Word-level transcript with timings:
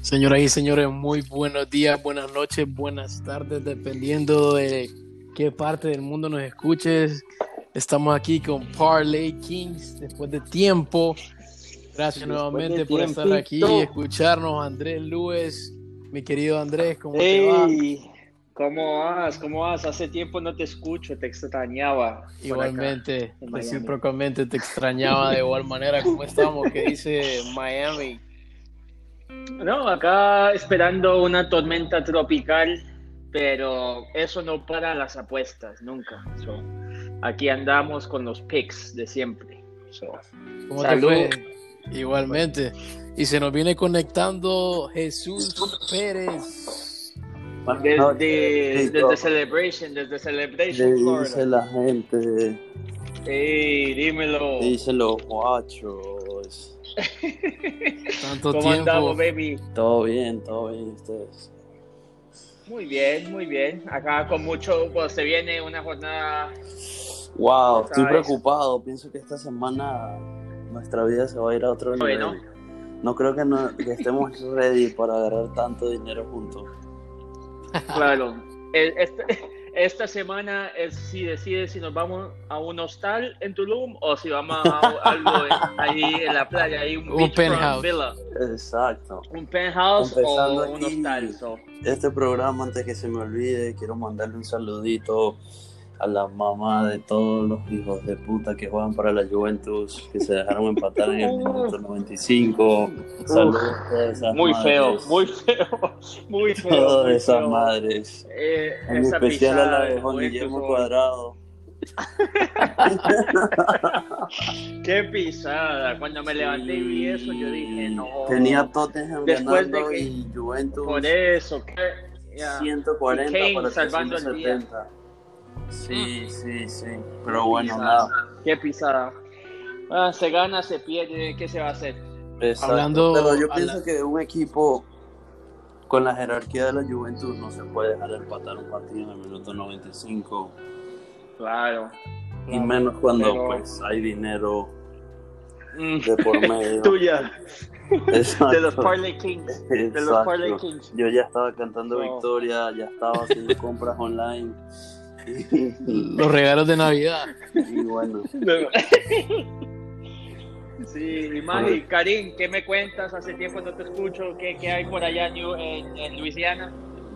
Señoras 0.00 0.40
y 0.40 0.48
señores, 0.48 0.88
muy 0.88 1.22
buenos 1.22 1.68
días, 1.68 2.02
buenas 2.02 2.32
noches, 2.32 2.66
buenas 2.72 3.22
tardes, 3.24 3.64
dependiendo 3.64 4.54
de 4.54 4.88
qué 5.34 5.50
parte 5.50 5.88
del 5.88 6.00
mundo 6.00 6.28
nos 6.28 6.40
escuches. 6.40 7.22
Estamos 7.74 8.16
aquí 8.16 8.40
con 8.40 8.64
Parley 8.72 9.32
Kings 9.40 10.00
después 10.00 10.30
de 10.30 10.40
tiempo. 10.40 11.14
Gracias 11.94 12.26
nuevamente 12.26 12.86
por 12.86 13.02
estar 13.02 13.30
aquí 13.32 13.60
y 13.62 13.80
escucharnos. 13.80 14.64
Andrés 14.64 15.02
Luis, 15.02 15.74
mi 16.10 16.22
querido 16.22 16.60
Andrés, 16.60 16.96
¿cómo 16.98 17.18
te 17.18 17.46
va? 17.46 17.68
¿Cómo 18.54 18.98
vas? 19.00 19.38
¿Cómo 19.38 19.60
vas? 19.60 19.84
Hace 19.84 20.08
tiempo 20.08 20.40
no 20.40 20.54
te 20.56 20.62
escucho, 20.62 21.18
te 21.18 21.26
extrañaba. 21.26 22.26
Igualmente, 22.42 23.34
recíprocamente 23.40 24.46
te 24.46 24.56
extrañaba 24.56 25.32
de 25.32 25.40
igual 25.40 25.64
manera. 25.64 26.02
¿Cómo 26.02 26.22
estamos? 26.22 26.66
¿Qué 26.72 26.82
dice 26.82 27.40
Miami? 27.54 28.20
No, 29.52 29.88
acá 29.88 30.52
esperando 30.52 31.22
una 31.22 31.48
tormenta 31.48 32.02
tropical, 32.04 32.82
pero 33.30 34.04
eso 34.14 34.42
no 34.42 34.64
para 34.64 34.94
las 34.94 35.16
apuestas, 35.16 35.82
nunca. 35.82 36.24
aquí 37.22 37.48
andamos 37.48 38.06
con 38.06 38.24
los 38.24 38.40
picks 38.42 38.94
de 38.94 39.06
siempre. 39.06 39.62
¿Cómo 40.68 40.82
te 40.82 40.98
fue? 40.98 41.30
Igualmente. 41.92 42.72
Y 43.16 43.26
se 43.26 43.40
nos 43.40 43.52
viene 43.52 43.74
conectando 43.74 44.90
Jesús 44.94 45.54
Pérez. 45.90 47.14
Desde, 47.82 48.90
desde 48.90 49.16
Celebration, 49.16 49.92
desde 49.92 50.18
Celebration, 50.18 51.22
Dice 51.22 51.44
la 51.44 51.66
gente. 51.66 52.58
Ey, 53.28 53.92
dímelo. 53.94 54.58
Dice 54.60 54.92
los 54.92 55.22
guachos. 55.26 56.78
Tanto 58.22 58.50
¿Cómo 58.52 58.60
tiempo. 58.62 58.68
andamos, 58.80 59.16
baby? 59.16 59.56
Todo 59.74 60.04
bien, 60.04 60.42
todo 60.42 60.68
bien, 60.68 60.88
ustedes. 60.92 61.52
Muy 62.68 62.86
bien, 62.86 63.30
muy 63.30 63.46
bien. 63.46 63.84
Acá 63.90 64.26
con 64.26 64.44
mucho, 64.44 64.90
pues 64.92 65.12
se 65.12 65.24
viene 65.24 65.60
una 65.60 65.82
jornada. 65.82 66.52
Wow, 67.36 67.84
estoy 67.84 68.04
preocupado. 68.06 68.82
Pienso 68.82 69.10
que 69.12 69.18
esta 69.18 69.36
semana 69.38 70.18
nuestra 70.72 71.04
vida 71.04 71.28
se 71.28 71.38
va 71.38 71.52
a 71.52 71.54
ir 71.54 71.64
a 71.64 71.70
otro 71.72 71.94
nivel. 71.96 72.18
Bueno. 72.18 72.34
No 73.02 73.14
creo 73.14 73.34
que, 73.34 73.44
no- 73.44 73.76
que 73.76 73.92
estemos 73.92 74.40
ready 74.40 74.88
para 74.88 75.14
agarrar 75.14 75.52
tanto 75.54 75.88
dinero 75.90 76.24
juntos. 76.32 76.64
Claro. 77.94 78.34
El- 78.72 78.96
Esta, 78.98 79.22
esta 79.78 80.06
semana 80.06 80.68
es 80.76 80.94
si 80.94 81.24
decide 81.24 81.68
si 81.68 81.80
nos 81.80 81.94
vamos 81.94 82.30
a 82.48 82.58
un 82.58 82.78
hostal 82.80 83.36
en 83.40 83.54
Tulum 83.54 83.96
o 84.00 84.16
si 84.16 84.28
vamos 84.28 84.56
a 84.64 84.78
algo 85.04 85.30
en- 85.46 85.80
ahí 85.80 86.02
en 86.26 86.34
la 86.34 86.48
playa, 86.48 86.80
ahí 86.80 86.96
un, 86.96 87.32
penthouse. 87.32 87.82
villa, 87.82 88.14
Exacto. 88.52 89.22
un 89.30 89.46
penthouse 89.46 90.16
Empezando 90.16 90.62
o 90.64 90.70
un 90.72 90.84
hostal. 90.84 91.32
so. 91.34 91.58
Este 91.84 92.10
programa, 92.10 92.64
antes 92.64 92.84
que 92.84 92.94
se 92.94 93.08
me 93.08 93.20
olvide, 93.20 93.74
quiero 93.76 93.94
mandarle 93.94 94.36
un 94.36 94.44
saludito 94.44 95.36
a 96.00 96.06
la 96.06 96.28
mamá 96.28 96.88
de 96.88 96.98
todos 97.00 97.48
los 97.48 97.72
hijos 97.72 98.04
de 98.06 98.16
puta 98.16 98.54
que 98.54 98.68
juegan 98.68 98.94
para 98.94 99.12
la 99.12 99.26
Juventus, 99.26 100.08
que 100.12 100.20
se 100.20 100.34
dejaron 100.34 100.66
empatar 100.66 101.10
en 101.10 101.20
el 101.20 101.28
minuto 101.38 101.78
95. 101.78 102.90
Saludos 103.26 103.62
a 103.62 103.88
todas 103.90 104.18
esas 104.18 104.34
Muy 104.34 104.54
feo, 104.62 104.84
madres. 104.86 105.06
muy 105.08 105.26
feo, 105.26 105.66
muy 106.28 106.54
feo. 106.54 106.70
Todas 106.86 107.06
muy 107.06 107.14
esas 107.16 107.38
feo. 107.38 107.50
madres. 107.50 108.26
Eh, 108.30 108.72
En 108.88 108.96
esa 108.98 109.16
especial 109.16 109.52
a 109.52 109.56
pisada 109.62 109.78
la 109.80 109.84
de 109.86 109.94
de 109.94 110.00
Juan 110.00 110.18
Guillermo 110.18 110.66
Cuadrado. 110.66 111.36
Qué 114.84 115.04
pisada. 115.12 115.98
Cuando 115.98 116.22
me 116.22 116.34
levanté 116.34 116.74
y 116.74 116.80
vi 116.82 117.08
eso, 117.08 117.32
yo 117.32 117.50
dije, 117.50 117.88
no. 117.90 118.06
Tenía 118.28 118.68
Tottenham 118.72 119.24
Después 119.24 119.66
de 119.66 119.72
ganando 119.72 119.90
que- 119.90 119.98
y 120.00 120.26
Juventus 120.34 120.86
Por 120.86 121.06
eso, 121.06 121.64
que, 121.64 121.74
ya. 122.36 122.58
140 122.58 123.30
Y 123.30 123.32
Kane 123.40 123.54
para 123.54 123.70
salvando 123.70 124.16
el 124.16 124.34
día. 124.36 124.58
370. 125.68 125.70
Sí, 125.70 126.28
sí, 126.30 126.68
sí. 126.68 126.86
Pero 127.24 127.46
bueno, 127.46 127.76
nada. 127.78 128.08
Qué 128.44 128.56
pisada. 128.56 129.12
Ah, 129.90 130.12
se 130.12 130.30
gana, 130.30 130.62
se 130.62 130.78
pierde, 130.80 131.34
¿qué 131.36 131.48
se 131.48 131.60
va 131.60 131.68
a 131.68 131.70
hacer? 131.72 131.94
Exacto. 132.40 132.72
Hablando 132.72 133.12
Pero 133.14 133.34
yo 133.36 133.48
pienso 133.48 133.78
la- 133.78 133.84
que 133.84 134.02
un 134.02 134.20
equipo 134.20 134.84
con 135.88 136.04
la 136.04 136.14
jerarquía 136.14 136.66
de 136.66 136.72
la 136.74 136.82
Juventus 136.84 137.36
no 137.38 137.50
se 137.50 137.64
puede 137.64 137.94
dejar 137.94 138.10
empatar 138.12 138.58
un 138.58 138.70
partido 138.70 139.02
en 139.04 139.10
el 139.10 139.16
minuto 139.18 139.54
95. 139.54 140.50
Claro. 141.38 141.90
Y 142.46 142.58
menos 142.60 142.94
cuando 143.00 143.32
Pero- 143.32 143.46
pues 143.46 143.80
hay 143.82 144.00
dinero 144.00 144.68
Mm, 145.78 146.00
de 146.00 146.16
por 146.24 146.40
medio. 146.40 146.82
Tuya, 146.82 147.30
Exacto. 148.08 148.50
de 148.54 148.60
los 148.60 148.74
Parley 148.74 149.16
Kings. 149.18 149.68
De 149.68 149.84
los 149.90 149.96
Exacto. 150.02 150.24
Parley 150.24 150.56
Kings. 150.56 150.92
Yo 150.96 151.08
ya 151.08 151.22
estaba 151.22 151.52
cantando 151.54 152.00
victoria, 152.00 152.70
ya 152.76 152.86
estaba 152.86 153.22
haciendo 153.22 153.56
compras 153.58 153.94
online. 153.98 154.52
Los 155.86 156.30
regalos 156.32 156.66
de 156.66 156.76
Navidad. 156.76 157.26
y 157.54 157.80
bueno, 157.84 158.22
Sí, 160.92 161.28
y 161.36 161.42
Mari, 161.42 161.82
Karim, 161.82 162.34
¿qué 162.36 162.48
me 162.48 162.64
cuentas? 162.64 163.12
Hace 163.12 163.34
tiempo 163.34 163.60
no 163.60 163.74
te 163.74 163.82
escucho. 163.82 164.36
¿Qué, 164.38 164.56
qué 164.60 164.70
hay 164.70 164.84
por 164.86 165.02
allá 165.04 165.26
en, 165.26 165.36
en, 165.36 165.96
en 165.98 166.18
Luisiana? 166.20 166.72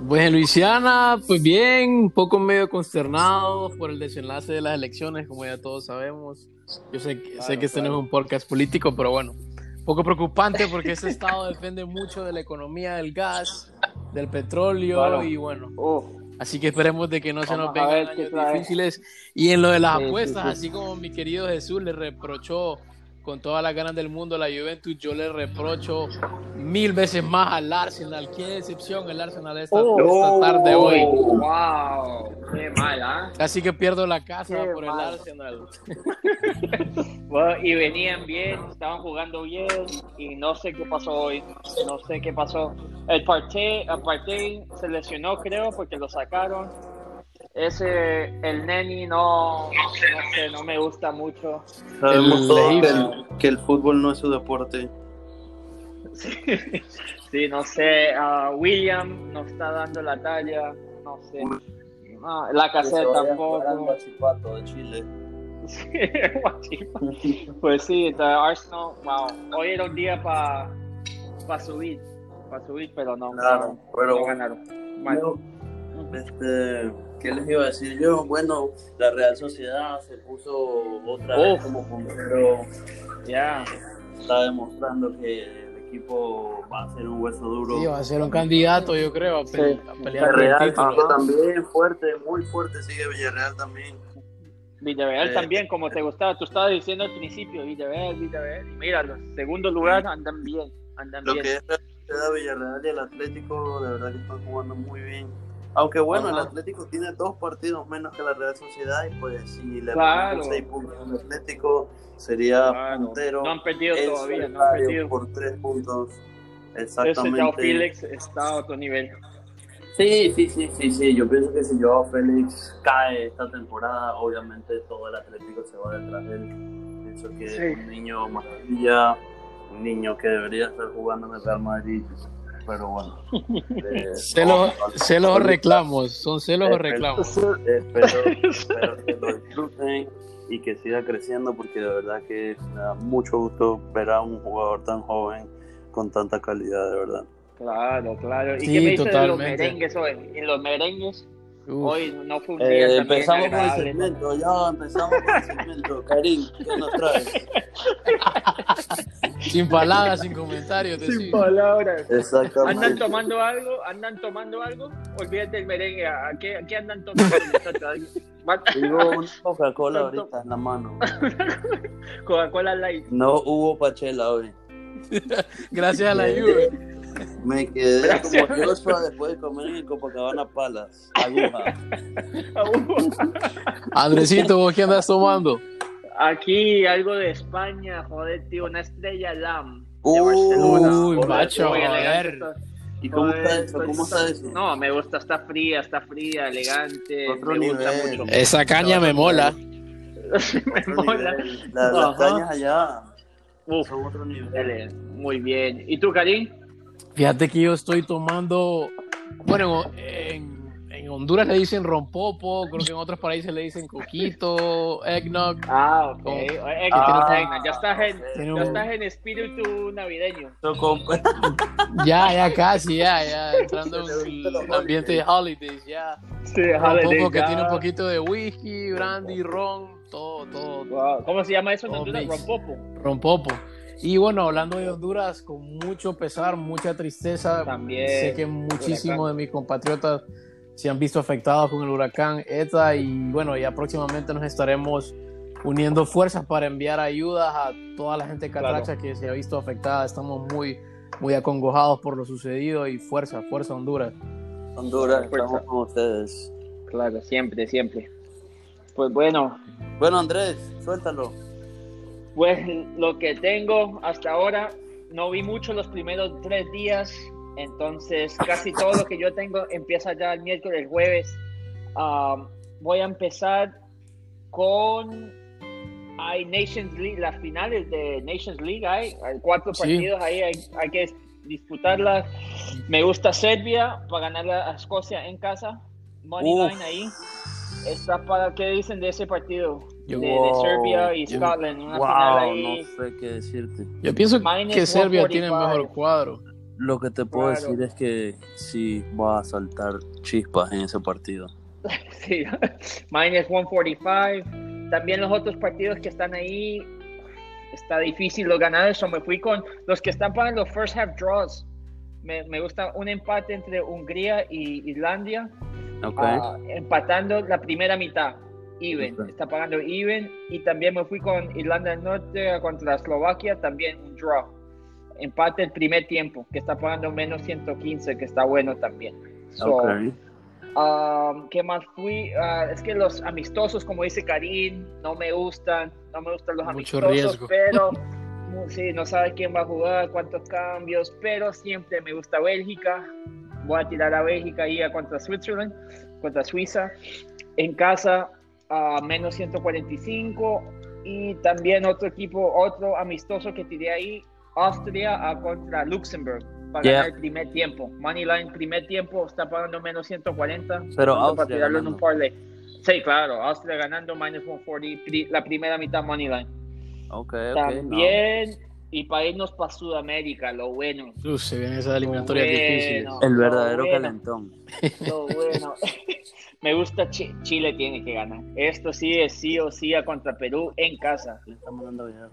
Pues 0.08 0.22
en 0.26 0.32
Luisiana, 0.32 1.18
pues 1.26 1.40
bien, 1.42 1.90
un 1.90 2.10
poco 2.10 2.38
medio 2.40 2.68
consternado 2.68 3.70
por 3.78 3.90
el 3.90 3.98
desenlace 4.00 4.52
de 4.52 4.60
las 4.60 4.74
elecciones, 4.74 5.28
como 5.28 5.44
ya 5.44 5.58
todos 5.58 5.86
sabemos. 5.86 6.48
Yo 6.92 6.98
sé, 7.00 7.22
que- 7.22 7.30
sé 7.30 7.36
Claro, 7.38 7.60
que 7.60 7.66
este 7.66 7.78
no 7.80 7.84
claro. 7.84 7.98
es 7.98 8.02
un 8.02 8.08
podcast 8.10 8.48
político, 8.48 8.94
pero 8.96 9.10
bueno, 9.12 9.32
un 9.32 9.84
poco 9.84 10.02
preocupante 10.02 10.66
porque 10.68 10.92
ese 10.92 11.08
estado 11.08 11.46
depende 11.48 11.84
mucho 11.84 12.24
de 12.24 12.32
la 12.32 12.40
economía 12.40 12.96
del 12.96 13.12
gas, 13.12 13.72
del 14.12 14.28
petróleo 14.28 14.98
Claro. 14.98 15.22
y 15.22 15.36
bueno, 15.36 15.68
Uf, 15.76 16.04
así 16.42 16.60
que 16.60 16.68
esperemos 16.68 17.08
de 17.10 17.20
que 17.20 17.32
no 17.32 17.44
se 17.44 17.56
nos 17.56 17.72
vengan 17.72 18.08
años 18.08 18.30
difíciles. 18.52 19.00
Y 19.34 19.50
en 19.50 19.62
lo 19.62 19.70
de 19.70 19.80
las 19.80 19.98
Sí, 19.98 20.02
sí, 20.02 20.06
apuestas, 20.08 20.42
sí. 20.44 20.48
así 20.50 20.70
como 20.70 20.96
mi 20.96 21.10
querido 21.10 21.48
Jesús 21.48 21.82
le 21.82 21.92
reprochó 21.92 22.78
con 23.22 23.40
todas 23.40 23.62
las 23.62 23.74
ganas 23.74 23.94
del 23.94 24.08
mundo 24.08 24.34
a 24.36 24.38
la 24.38 24.46
Juventus, 24.46 24.98
yo 24.98 25.14
le 25.14 25.32
reprocho 25.32 26.08
mil 26.56 26.92
veces 26.92 27.22
más 27.22 27.52
al 27.52 27.72
Arsenal. 27.72 28.28
Qué 28.36 28.44
decepción 28.46 29.08
el 29.08 29.20
Arsenal 29.20 29.56
esta, 29.58 29.76
Oh, 29.82 30.40
esta 30.40 30.52
tarde 30.52 30.74
hoy. 30.74 31.00
wow, 31.04 32.34
qué 32.52 32.70
mal, 32.70 33.02
¿ah? 33.02 33.32
Casi 33.36 33.62
que 33.62 33.72
pierdo 33.72 34.06
la 34.06 34.24
casa 34.24 34.64
Qué 34.64 34.70
por 34.72 34.84
el 34.84 34.90
mal. 34.90 35.14
Arsenal. 35.14 35.60
Bueno, 37.32 37.56
y 37.62 37.74
venían 37.74 38.26
bien, 38.26 38.60
estaban 38.70 39.00
jugando 39.00 39.42
bien 39.44 39.66
y 40.18 40.36
no 40.36 40.54
sé 40.54 40.74
qué 40.74 40.84
pasó 40.84 41.12
hoy, 41.14 41.42
no 41.86 41.98
sé 42.00 42.20
qué 42.20 42.30
pasó. 42.30 42.74
El 43.08 43.24
Partey, 43.24 43.86
el 43.88 44.02
Partey 44.02 44.62
se 44.78 44.88
lesionó 44.88 45.38
creo 45.38 45.70
porque 45.70 45.96
lo 45.96 46.08
sacaron. 46.10 46.70
Ese, 47.54 48.24
el 48.42 48.64
Neni 48.64 49.06
no, 49.06 49.68
no 49.68 49.90
sé, 50.34 50.50
no 50.50 50.62
me 50.64 50.78
gusta 50.78 51.12
mucho. 51.12 51.62
sabemos 52.00 52.40
El 52.40 52.48
todos 52.48 52.70
que 52.70 52.88
el, 52.88 53.38
que 53.38 53.48
el 53.48 53.58
fútbol 53.58 54.00
no 54.00 54.12
es 54.12 54.18
su 54.18 54.30
deporte. 54.30 54.88
Sí, 57.30 57.48
no 57.50 57.62
sé, 57.62 58.14
ah, 58.14 58.52
William 58.56 59.32
no 59.32 59.40
está 59.40 59.70
dando 59.70 60.00
la 60.00 60.20
talla, 60.22 60.72
no 61.04 61.18
sé. 61.22 61.42
Ah, 62.24 62.48
la 62.52 62.72
caseta 62.72 63.12
tampoco. 63.12 63.62
Chipato 63.98 64.56
de 64.56 64.64
Chile. 64.64 65.04
Sí. 65.62 67.48
Pues 67.60 67.84
sí, 67.84 68.12
the 68.16 68.24
Arsenal, 68.24 68.94
wow. 69.04 69.28
Hoy 69.56 69.70
era 69.70 69.84
un 69.84 69.94
día 69.94 70.20
para 70.20 70.68
subir, 71.60 72.00
para 72.50 72.66
subir, 72.66 72.92
pero 72.96 73.16
no, 73.16 73.30
Claro, 73.30 73.68
no, 73.68 73.78
pero 73.94 74.18
no 74.18 74.24
ganaron. 74.24 74.64
Yo, 75.04 75.38
este, 76.14 76.92
¿qué 77.22 77.32
les 77.32 77.48
iba 77.48 77.62
a 77.62 77.66
decir 77.66 77.98
yo? 78.00 78.24
Bueno, 78.24 78.70
la 78.98 79.10
Real 79.12 79.36
Sociedad 79.36 80.00
se 80.00 80.18
puso 80.18 81.00
otra 81.06 81.38
vez 81.38 81.62
como 81.62 81.86
puntero. 81.88 82.62
Ya, 83.26 83.64
Está 84.20 84.44
demostrando 84.44 85.18
que 85.18 85.42
el 85.44 85.76
equipo 85.88 86.64
va 86.72 86.84
a 86.84 86.94
ser 86.94 87.08
un 87.08 87.20
hueso 87.22 87.40
duro. 87.40 87.76
Sí, 87.80 87.86
va 87.86 87.98
a 87.98 88.04
ser 88.04 88.22
un 88.22 88.30
candidato, 88.30 88.94
yo 88.96 89.12
creo, 89.12 89.38
a, 89.38 89.44
pe- 89.44 89.50
Sí. 89.74 89.80
a 89.88 89.92
pelear 90.04 90.30
por 90.30 90.40
el 90.42 90.46
Villarreal 90.48 90.70
título. 90.70 90.92
sigue 90.92 91.08
también 91.08 91.66
fuerte, 91.66 92.06
muy 92.24 92.42
fuerte 92.44 92.82
sigue 92.84 93.08
Villarreal 93.08 93.56
también. 93.56 93.96
Villarreal 94.80 95.28
Eh. 95.30 95.32
también, 95.32 95.66
como 95.68 95.90
te 95.90 96.02
gustaba, 96.02 96.36
tú 96.38 96.44
estabas 96.44 96.70
diciendo 96.70 97.02
al 97.04 97.12
principio, 97.16 97.64
Villarreal, 97.64 98.14
Villarreal, 98.16 98.66
y 98.68 98.76
mira, 98.76 99.02
los 99.02 99.18
segundos 99.34 99.72
lugar 99.72 100.06
andan 100.06 100.42
bien, 100.44 100.72
andan 100.96 101.24
Lo 101.24 101.32
bien. 101.34 101.44
que 101.44 101.52
es 101.56 101.64
la 101.66 101.76
Sociedad 101.76 102.32
Villarreal 102.34 102.80
y 102.84 102.88
el 102.88 102.98
Atlético, 103.00 103.80
de 103.84 103.90
verdad 103.92 104.12
que 104.12 104.18
están 104.18 104.44
jugando 104.44 104.74
muy 104.76 105.00
bien. 105.00 105.26
Aunque 105.74 106.00
bueno, 106.00 106.28
el 106.28 106.34
Ajá. 106.38 106.48
Atlético 106.48 106.86
tiene 106.86 107.12
dos 107.12 107.36
partidos 107.36 107.88
menos 107.88 108.14
que 108.14 108.22
la 108.22 108.34
Real 108.34 108.54
Sociedad 108.56 109.04
y 109.10 109.14
pues 109.20 109.50
si 109.50 109.80
le 109.80 109.92
Claro. 109.92 110.42
seis 110.44 110.62
puntos 110.64 110.94
al 111.00 111.16
Atlético 111.16 111.88
sería 112.16 112.70
Claro, 112.70 113.06
puntero. 113.06 113.42
no 113.42 113.50
han 113.52 113.62
perdido 113.62 113.96
todavía, 114.14 114.48
no 114.48 114.60
han 114.62 114.72
perdido. 114.78 115.08
por 115.08 115.32
tres 115.32 115.52
puntos. 115.60 116.10
Ese 116.74 116.82
Exactamente. 116.82 117.52
Félix 117.56 118.02
está 118.02 118.48
a 118.48 118.54
otro 118.56 118.76
nivel. 118.76 119.10
Sí, 119.96 120.32
sí, 120.34 120.48
sí, 120.48 120.70
sí, 120.72 120.90
sí. 120.90 121.14
Yo 121.14 121.28
pienso 121.28 121.52
que 121.52 121.62
si 121.64 121.78
Joao 121.80 122.04
Félix 122.10 122.74
cae 122.82 123.26
esta 123.26 123.50
temporada, 123.50 124.14
obviamente 124.16 124.78
todo 124.88 125.08
el 125.08 125.14
Atlético 125.16 125.62
se 125.70 125.76
va 125.76 125.98
detrás 125.98 126.24
de 126.24 126.34
él. 126.34 127.02
Pienso 127.04 127.28
que 127.38 127.48
Sí. 127.48 127.62
es 127.62 127.78
un 127.78 127.88
niño 127.88 128.28
maravilla, 128.30 129.16
un 129.70 129.82
niño 129.82 130.16
que 130.16 130.28
debería 130.28 130.66
estar 130.68 130.86
jugando 130.94 131.26
en 131.28 131.34
el 131.34 131.44
Real 131.44 131.60
Madrid 131.60 132.02
pero 132.66 132.88
bueno. 132.88 133.18
Eh, 133.92 134.14
Celos, 134.14 134.72
no, 134.78 134.90
celos 134.98 135.30
o 135.36 135.38
reclamos, 135.38 136.12
son 136.12 136.40
celos 136.40 136.70
o 136.72 136.78
reclamos. 136.78 137.36
Espero, 137.66 138.06
espero 138.50 139.04
que 139.04 139.12
lo 139.14 139.34
disfruten 139.38 140.08
y 140.48 140.58
que 140.60 140.76
siga 140.76 141.02
creciendo 141.04 141.54
porque 141.54 141.80
de 141.80 141.86
verdad 141.88 142.22
que 142.28 142.56
me 142.74 142.80
da 142.80 142.94
mucho 142.94 143.38
gusto 143.38 143.80
ver 143.92 144.10
a 144.10 144.20
un 144.20 144.38
jugador 144.40 144.84
tan 144.84 145.00
joven 145.02 145.46
con 145.90 146.10
tanta 146.10 146.40
calidad, 146.40 146.90
de 146.92 146.98
verdad. 146.98 147.24
Claro, 147.58 148.16
claro. 148.16 148.56
¿Y 148.56 148.60
Sí, 148.60 148.66
qué 148.66 148.80
me 148.80 148.90
dices 148.90 149.04
de 149.06 149.12
los 149.12 149.20
totalmente. 149.36 149.62
merengues 149.62 149.96
hoy? 149.96 150.10
En 150.34 150.46
los 150.46 150.60
merengues, 150.62 151.28
Uf, 151.68 151.92
hoy 151.92 152.20
no 152.24 152.40
fue 152.40 152.54
un 152.56 152.60
día 152.60 152.68
Eh, 152.70 152.96
empezamos 152.98 153.48
con 153.50 153.58
el 153.60 153.70
segmento, 153.70 154.34
ya 154.36 154.68
empezamos 154.68 155.10
con 155.24 155.34
el 155.36 155.42
segmento. 155.44 156.04
Karim, 156.06 156.44
¿qué 156.58 156.76
nos 156.76 156.90
traes? 156.92 157.46
sin 159.42 159.68
palabras, 159.68 160.20
sin 160.20 160.32
comentarios. 160.32 161.00
Sin 161.00 161.30
palabras. 161.30 162.10
Exactamente. 162.10 162.84
¿Andan 162.84 162.98
tomando 162.98 163.40
algo? 163.40 163.84
¿Andan 163.86 164.20
tomando 164.20 164.62
algo? 164.62 164.90
Olvídate 165.18 165.58
del 165.58 165.66
merengue. 165.66 166.06
¿A 166.06 166.32
qué, 166.38 166.56
a 166.56 166.66
qué 166.66 166.76
andan 166.76 167.04
tomando? 167.04 167.36
Tengo 168.72 169.10
una 169.10 169.28
Coca-Cola 169.42 170.00
ahorita 170.00 170.42
en 170.42 170.48
la 170.48 170.56
mano. 170.56 170.98
Coca-Cola 172.24 172.74
Light. 172.74 173.06
No 173.10 173.40
hubo 173.44 173.78
pachela 173.78 174.30
hoy. 174.30 174.52
Gracias 175.70 176.10
a 176.10 176.14
la 176.14 176.24
Juve. 176.24 176.92
Me 177.44 177.66
quedé 177.66 178.06
Gracias. 178.06 178.46
como 178.46 178.64
Joshua 178.64 179.00
después 179.02 179.32
de 179.32 179.38
comer 179.38 179.66
en 179.66 179.76
el 179.76 179.84
Copacabana 179.84 180.48
Palace. 180.48 181.10
Aguja. 181.14 181.74
Andresito, 183.92 184.56
¿vos 184.56 184.74
qué 184.74 184.84
andas 184.84 185.06
tomando? 185.06 185.60
Aquí 186.24 186.86
algo 186.86 187.14
de 187.14 187.30
España, 187.30 188.04
joder, 188.04 188.48
tío, 188.48 188.66
una 188.66 188.80
estrella 188.80 189.34
Lam. 189.34 189.84
De 190.04 190.20
Uy. 190.20 190.34
Uy, 190.36 191.16
Joder, 191.16 191.28
macho, 191.28 191.68
muy 191.70 191.78
elegante 191.80 192.04
joder. 192.04 192.34
está. 192.34 192.54
¿Y 193.02 193.08
cómo 193.10 193.22
Joder, 193.26 193.38
está 193.46 193.58
eso? 193.64 193.78
¿Cómo 193.84 194.04
está 194.04 194.28
eso? 194.28 194.50
No, 194.52 194.76
me 194.76 194.90
gusta, 194.92 195.18
está 195.18 195.38
fría, 195.40 195.80
está 195.80 196.00
fría, 196.02 196.48
elegante. 196.48 197.28
Otro 197.28 197.52
me 197.56 197.68
gusta 197.68 197.90
nivel. 198.04 198.18
mucho. 198.20 198.32
Esa 198.32 198.64
caña 198.64 199.00
me 199.00 199.12
mola. 199.12 199.52
me 200.86 200.94
mola. 200.94 201.32
nivel. 201.36 201.70
La- 201.74 201.90
las 201.92 202.16
cañas 202.18 202.50
allá 202.50 203.00
Uf, 203.66 203.88
son 203.88 204.04
otro 204.04 204.24
nivel. 204.24 204.94
muy 205.14 205.40
bien. 205.40 205.84
¿Y 205.88 205.98
tú, 205.98 206.12
Karim? 206.12 206.48
Fíjate 207.14 207.48
que 207.48 207.60
yo 207.60 207.72
estoy 207.74 208.02
tomando, 208.02 208.88
bueno, 209.44 209.84
en, 209.96 209.96
en 209.96 210.51
Honduras 211.14 211.46
le 211.46 211.54
dicen 211.54 211.84
rompopo, 211.84 212.66
creo 212.70 212.84
que 212.84 212.92
en 212.92 212.96
otros 212.98 213.18
países 213.18 213.52
le 213.52 213.60
dicen 213.62 213.86
coquito, 213.86 215.04
eggnog. 215.04 215.58
Ah, 215.68 216.12
ok. 216.14 216.22
Oh. 216.24 216.30
Eh, 216.30 216.60
Ah, 216.92 217.60
ya 217.64 217.70
estás 217.70 217.98
en, 218.00 218.46
ya 218.46 218.54
un- 218.54 218.62
estás 218.62 218.88
en 218.90 219.02
espíritu 219.02 219.92
navideño. 219.92 220.50
Ya, 222.06 222.32
ya 222.32 222.52
casi, 222.54 222.96
ya, 222.96 223.24
ya, 223.24 223.52
entrando 223.58 224.00
en 224.24 224.46
el 224.46 224.72
ambiente 224.74 225.12
de 225.12 225.22
holidays, 225.26 225.84
ya. 225.86 226.16
Sí, 226.44 226.62
Rompopo 226.72 227.30
que 227.30 227.42
tiene 227.42 227.62
un 227.62 227.68
poquito 227.68 228.06
de 228.08 228.18
whisky, 228.18 228.92
brandy, 228.92 229.42
ron, 229.42 230.02
todo, 230.10 230.46
todo, 230.46 230.84
Wow. 230.86 231.24
¿Cómo 231.24 231.44
se 231.44 231.52
llama 231.52 231.72
eso 231.74 231.86
en 231.86 231.94
Honduras? 231.94 232.22
mix. 232.26 232.46
Rompopo. 232.46 232.76
rompopo. 233.02 233.50
Y 234.02 234.16
bueno, 234.16 234.42
hablando 234.42 234.78
de 234.78 234.90
Honduras, 234.90 235.42
con 235.42 235.78
mucho 235.78 236.16
pesar, 236.16 236.56
mucha 236.56 236.96
tristeza, 236.96 237.64
También. 237.64 238.08
sé 238.08 238.34
que 238.34 238.46
muchísimos 238.46 239.28
de 239.28 239.34
mis 239.34 239.50
compatriotas 239.50 240.22
se 240.82 240.90
han 240.90 240.98
visto 240.98 241.20
afectados 241.20 241.70
con 241.70 241.80
el 241.84 241.88
huracán 241.90 242.42
ETA 242.44 242.96
y 242.96 243.30
bueno, 243.30 243.56
ya 243.56 243.72
próximamente 243.72 244.34
nos 244.34 244.42
estaremos 244.42 245.14
uniendo 245.62 246.04
fuerzas 246.04 246.44
para 246.44 246.66
enviar 246.66 246.98
ayudas 246.98 247.54
a 247.54 247.70
toda 247.96 248.16
la 248.16 248.26
gente 248.26 248.50
catracha 248.50 248.96
que 248.96 249.14
se 249.14 249.28
ha 249.28 249.32
visto 249.32 249.56
afectada. 249.56 250.04
Estamos 250.04 250.52
muy, 250.52 250.76
muy 251.20 251.34
acongojados 251.34 252.00
por 252.00 252.16
lo 252.16 252.24
sucedido 252.24 252.88
y 252.88 252.98
fuerza, 252.98 253.42
fuerza 253.48 253.74
Honduras. 253.76 254.12
Honduras, 254.74 255.28
Fuerza. 255.28 255.46
estamos 255.46 255.62
con 255.66 255.78
ustedes. 255.82 256.52
Claro, 256.86 257.20
siempre, 257.22 257.68
siempre. 257.68 258.10
Pues 258.96 259.12
bueno, 259.12 259.56
Bueno, 260.00 260.18
Andrés, 260.18 260.56
suéltalo. 260.84 261.30
pues 262.34 262.58
lo 262.96 263.20
que 263.20 263.36
tengo 263.36 264.00
hasta 264.02 264.32
ahora, 264.32 264.70
no 265.12 265.30
vi 265.30 265.44
mucho 265.44 265.74
los 265.74 265.86
primeros 265.86 266.32
tres 266.42 266.66
días, 266.72 267.14
entonces 267.56 268.36
casi 268.38 268.72
todo 268.72 268.92
lo 268.94 269.04
que 269.04 269.18
yo 269.18 269.32
tengo 269.34 269.64
empieza 269.70 270.12
ya 270.14 270.32
el 270.34 270.42
miércoles, 270.42 270.82
el 270.82 270.88
jueves. 270.88 271.34
Um, 271.96 272.48
voy 272.80 273.00
a 273.00 273.04
empezar 273.04 273.72
con 274.50 275.32
hay 276.18 276.44
Nations 276.44 276.92
League, 276.98 277.18
las 277.18 277.40
finales 277.40 277.90
de 277.90 278.20
Nations 278.22 278.60
League, 278.60 278.86
hay, 278.86 279.14
hay 279.24 279.38
cuatro 279.40 279.72
Sí. 279.74 279.80
partidos 279.82 280.22
ahí, 280.22 280.40
hay, 280.42 280.52
hay 280.80 280.90
que 280.90 281.06
disputarlas. 281.44 282.26
Me 282.88 283.02
gusta 283.02 283.32
Serbia 283.32 284.00
para 284.08 284.28
ganar 284.30 284.48
a 284.50 284.72
Escocia 284.76 285.26
en 285.26 285.38
casa, 285.38 285.80
money 286.24 286.52
Uf. 286.52 286.70
line 286.70 286.84
ahí. 286.84 287.04
Está 287.88 288.24
para 288.24 288.54
qué 288.54 288.66
dicen 288.68 289.00
de 289.00 289.08
ese 289.08 289.26
partido 289.26 289.80
Yo- 290.06 290.20
de, 290.20 290.26
de 290.28 290.32
Wow. 290.38 290.62
Serbia 290.62 291.14
y 291.14 291.26
Yo- 291.26 291.38
Scotland, 291.38 291.82
una 291.82 291.96
final 291.96 291.98
Wow, 291.98 292.38
ahí. 292.38 292.82
no 292.98 293.04
sé 293.04 293.16
qué 293.18 293.26
decirte. 293.32 293.86
Yo 294.02 294.14
pienso 294.14 294.38
Minus 294.38 294.74
que 294.74 294.86
Serbia 294.86 295.26
tiene 295.26 295.48
145. 295.48 295.68
mejor 295.68 295.94
cuadro. 295.94 296.40
Lo 296.84 296.98
que 296.98 297.10
te 297.10 297.24
puedo 297.24 297.52
Claro. 297.52 297.68
decir 297.76 297.82
es 297.82 297.94
que 297.94 298.34
sí 298.56 299.04
va 299.18 299.40
a 299.40 299.44
saltar 299.44 299.94
chispas 300.22 300.72
en 300.72 300.80
ese 300.82 300.98
partido. 301.00 301.46
Sí, 302.10 302.44
minus 303.10 303.46
145. 303.48 304.48
También 304.90 305.20
los 305.20 305.32
otros 305.32 305.56
partidos 305.56 305.98
que 306.00 306.08
están 306.10 306.34
ahí, 306.34 306.80
está 307.72 307.98
difícil 307.98 308.46
los 308.46 308.58
ganar. 308.58 308.88
Eso 308.90 309.08
me 309.08 309.20
fui 309.20 309.40
con 309.40 309.64
los 309.86 310.00
que 310.00 310.10
están 310.10 310.32
para 310.32 310.50
los 310.52 310.68
first 310.70 310.96
half 310.96 311.10
draws. 311.18 311.66
Me, 312.22 312.44
me 312.44 312.60
gusta 312.60 312.92
un 312.94 313.08
empate 313.08 313.54
entre 313.54 313.82
Hungría 313.82 314.44
y 314.50 314.88
Islandia, 314.90 315.48
Ok. 316.04 316.14
ah, 316.18 316.56
empatando 316.68 317.40
la 317.42 317.58
primera 317.60 317.96
mitad. 317.96 318.36
Even, 318.80 319.16
está 319.28 319.46
pagando 319.46 319.78
even. 319.80 320.30
Y 320.50 320.58
también 320.60 320.94
me 320.94 321.04
fui 321.04 321.18
con 321.20 321.56
Irlanda 321.58 321.90
del 321.90 322.02
Norte 322.04 322.60
contra 322.60 322.94
Eslovaquia, 322.96 323.60
también 323.60 323.98
un 324.04 324.14
draw. 324.16 324.46
Empate 325.22 325.62
el 325.62 325.70
primer 325.70 326.06
tiempo, 326.08 326.46
que 326.52 326.58
está 326.58 326.76
pagando 326.76 327.10
menos 327.12 327.42
115, 327.42 328.18
que 328.18 328.24
está 328.24 328.44
bueno 328.44 328.76
también. 328.76 329.14
So, 329.52 329.76
ok. 329.76 329.88
Um, 330.74 331.48
¿Qué 331.50 331.62
más 331.62 331.84
fui? 331.94 332.32
Ah, 332.32 332.66
es 332.72 332.82
que 332.82 332.94
los 332.94 333.22
amistosos, 333.22 333.84
como 333.84 334.04
dice 334.04 334.24
Karim, 334.24 334.86
no 335.02 335.14
me 335.14 335.30
gustan. 335.30 335.92
No 336.12 336.22
me 336.22 336.32
gustan 336.32 336.56
los 336.56 336.66
Mucho 336.72 336.98
amistosos, 336.98 337.10
riesgo. 337.12 337.46
pero 337.46 337.90
sí, 338.68 338.92
no 338.92 339.04
sabe 339.04 339.32
quién 339.34 339.54
va 339.54 339.60
a 339.60 339.64
jugar, 339.64 340.10
cuántos 340.10 340.48
cambios, 340.48 341.14
pero 341.20 341.52
siempre 341.52 342.00
me 342.00 342.14
gusta 342.14 342.40
Bélgica. 342.40 343.06
Voy 343.66 343.80
a 343.80 343.88
tirar 343.88 344.14
a 344.14 344.22
Bélgica 344.22 344.64
ahí 344.64 344.82
a 344.82 344.90
contra 344.90 345.20
Switzerland, 345.20 345.72
contra 346.20 346.42
Suiza. 346.42 346.90
En 347.58 347.74
casa, 347.74 348.30
a 348.70 349.00
menos 349.02 349.34
145. 349.34 350.64
Y 351.04 351.34
también 351.36 351.84
otro 351.84 352.08
equipo, 352.08 352.52
otro 352.54 352.96
amistoso 352.96 353.52
que 353.52 353.64
tiré 353.64 353.90
ahí, 353.92 354.24
Austria 354.56 355.28
a 355.30 355.40
contra 355.40 355.84
Luxemburg 355.84 356.44
para 356.72 356.82
Yeah. 356.84 356.92
ganar 357.02 357.14
el 357.14 357.20
primer 357.20 357.52
tiempo. 357.52 357.88
Moneyline, 358.00 358.52
primer 358.52 358.86
tiempo, 358.86 359.26
está 359.26 359.48
pagando 359.48 359.80
menos 359.80 360.06
140. 360.06 360.82
Pero 360.96 361.14
Austria 361.14 361.36
para 361.36 361.46
tirarlo 361.56 361.78
en 361.80 361.86
un 361.88 361.96
parlay. 361.96 362.32
Sí, 362.82 363.00
claro, 363.02 363.42
Austria 363.42 363.76
ganando 363.76 364.14
minus 364.16 364.42
140, 364.44 365.04
pri- 365.04 365.26
la 365.30 365.44
primera 365.44 365.78
mitad 365.78 366.02
Moneyline. 366.02 366.48
Ok, 367.10 367.34
ok. 367.34 367.54
También, 367.54 368.56
y 368.90 369.04
para 369.04 369.26
irnos 369.26 369.52
para 369.52 369.70
Sudamérica, 369.70 370.50
lo 370.52 370.72
bueno. 370.72 371.12
Uf, 371.24 371.40
se 371.42 371.58
vienen 371.58 371.78
esas 371.78 371.94
eliminatorias 371.96 372.46
Bueno. 372.46 372.58
difíciles. 372.66 373.04
no. 373.04 373.20
El 373.22 373.36
verdadero 373.36 373.84
Bueno. 373.84 373.92
calentón. 374.02 374.52
Lo 375.08 375.26
bueno. 375.28 375.74
Me 376.62 376.74
gusta 376.74 377.10
Chi- 377.10 377.34
Chile 377.42 377.72
tiene 377.74 378.04
que 378.04 378.14
ganar. 378.14 378.40
Esto 378.56 378.92
sí 378.92 379.18
es 379.20 379.32
sí 379.32 379.58
o 379.58 379.70
sí 379.70 379.94
a 379.94 380.04
contra 380.04 380.36
Perú 380.38 380.72
en 380.76 380.96
casa. 380.98 381.40
Le 381.46 381.54
estamos 381.54 381.84
dando 381.84 382.06
video. 382.06 382.28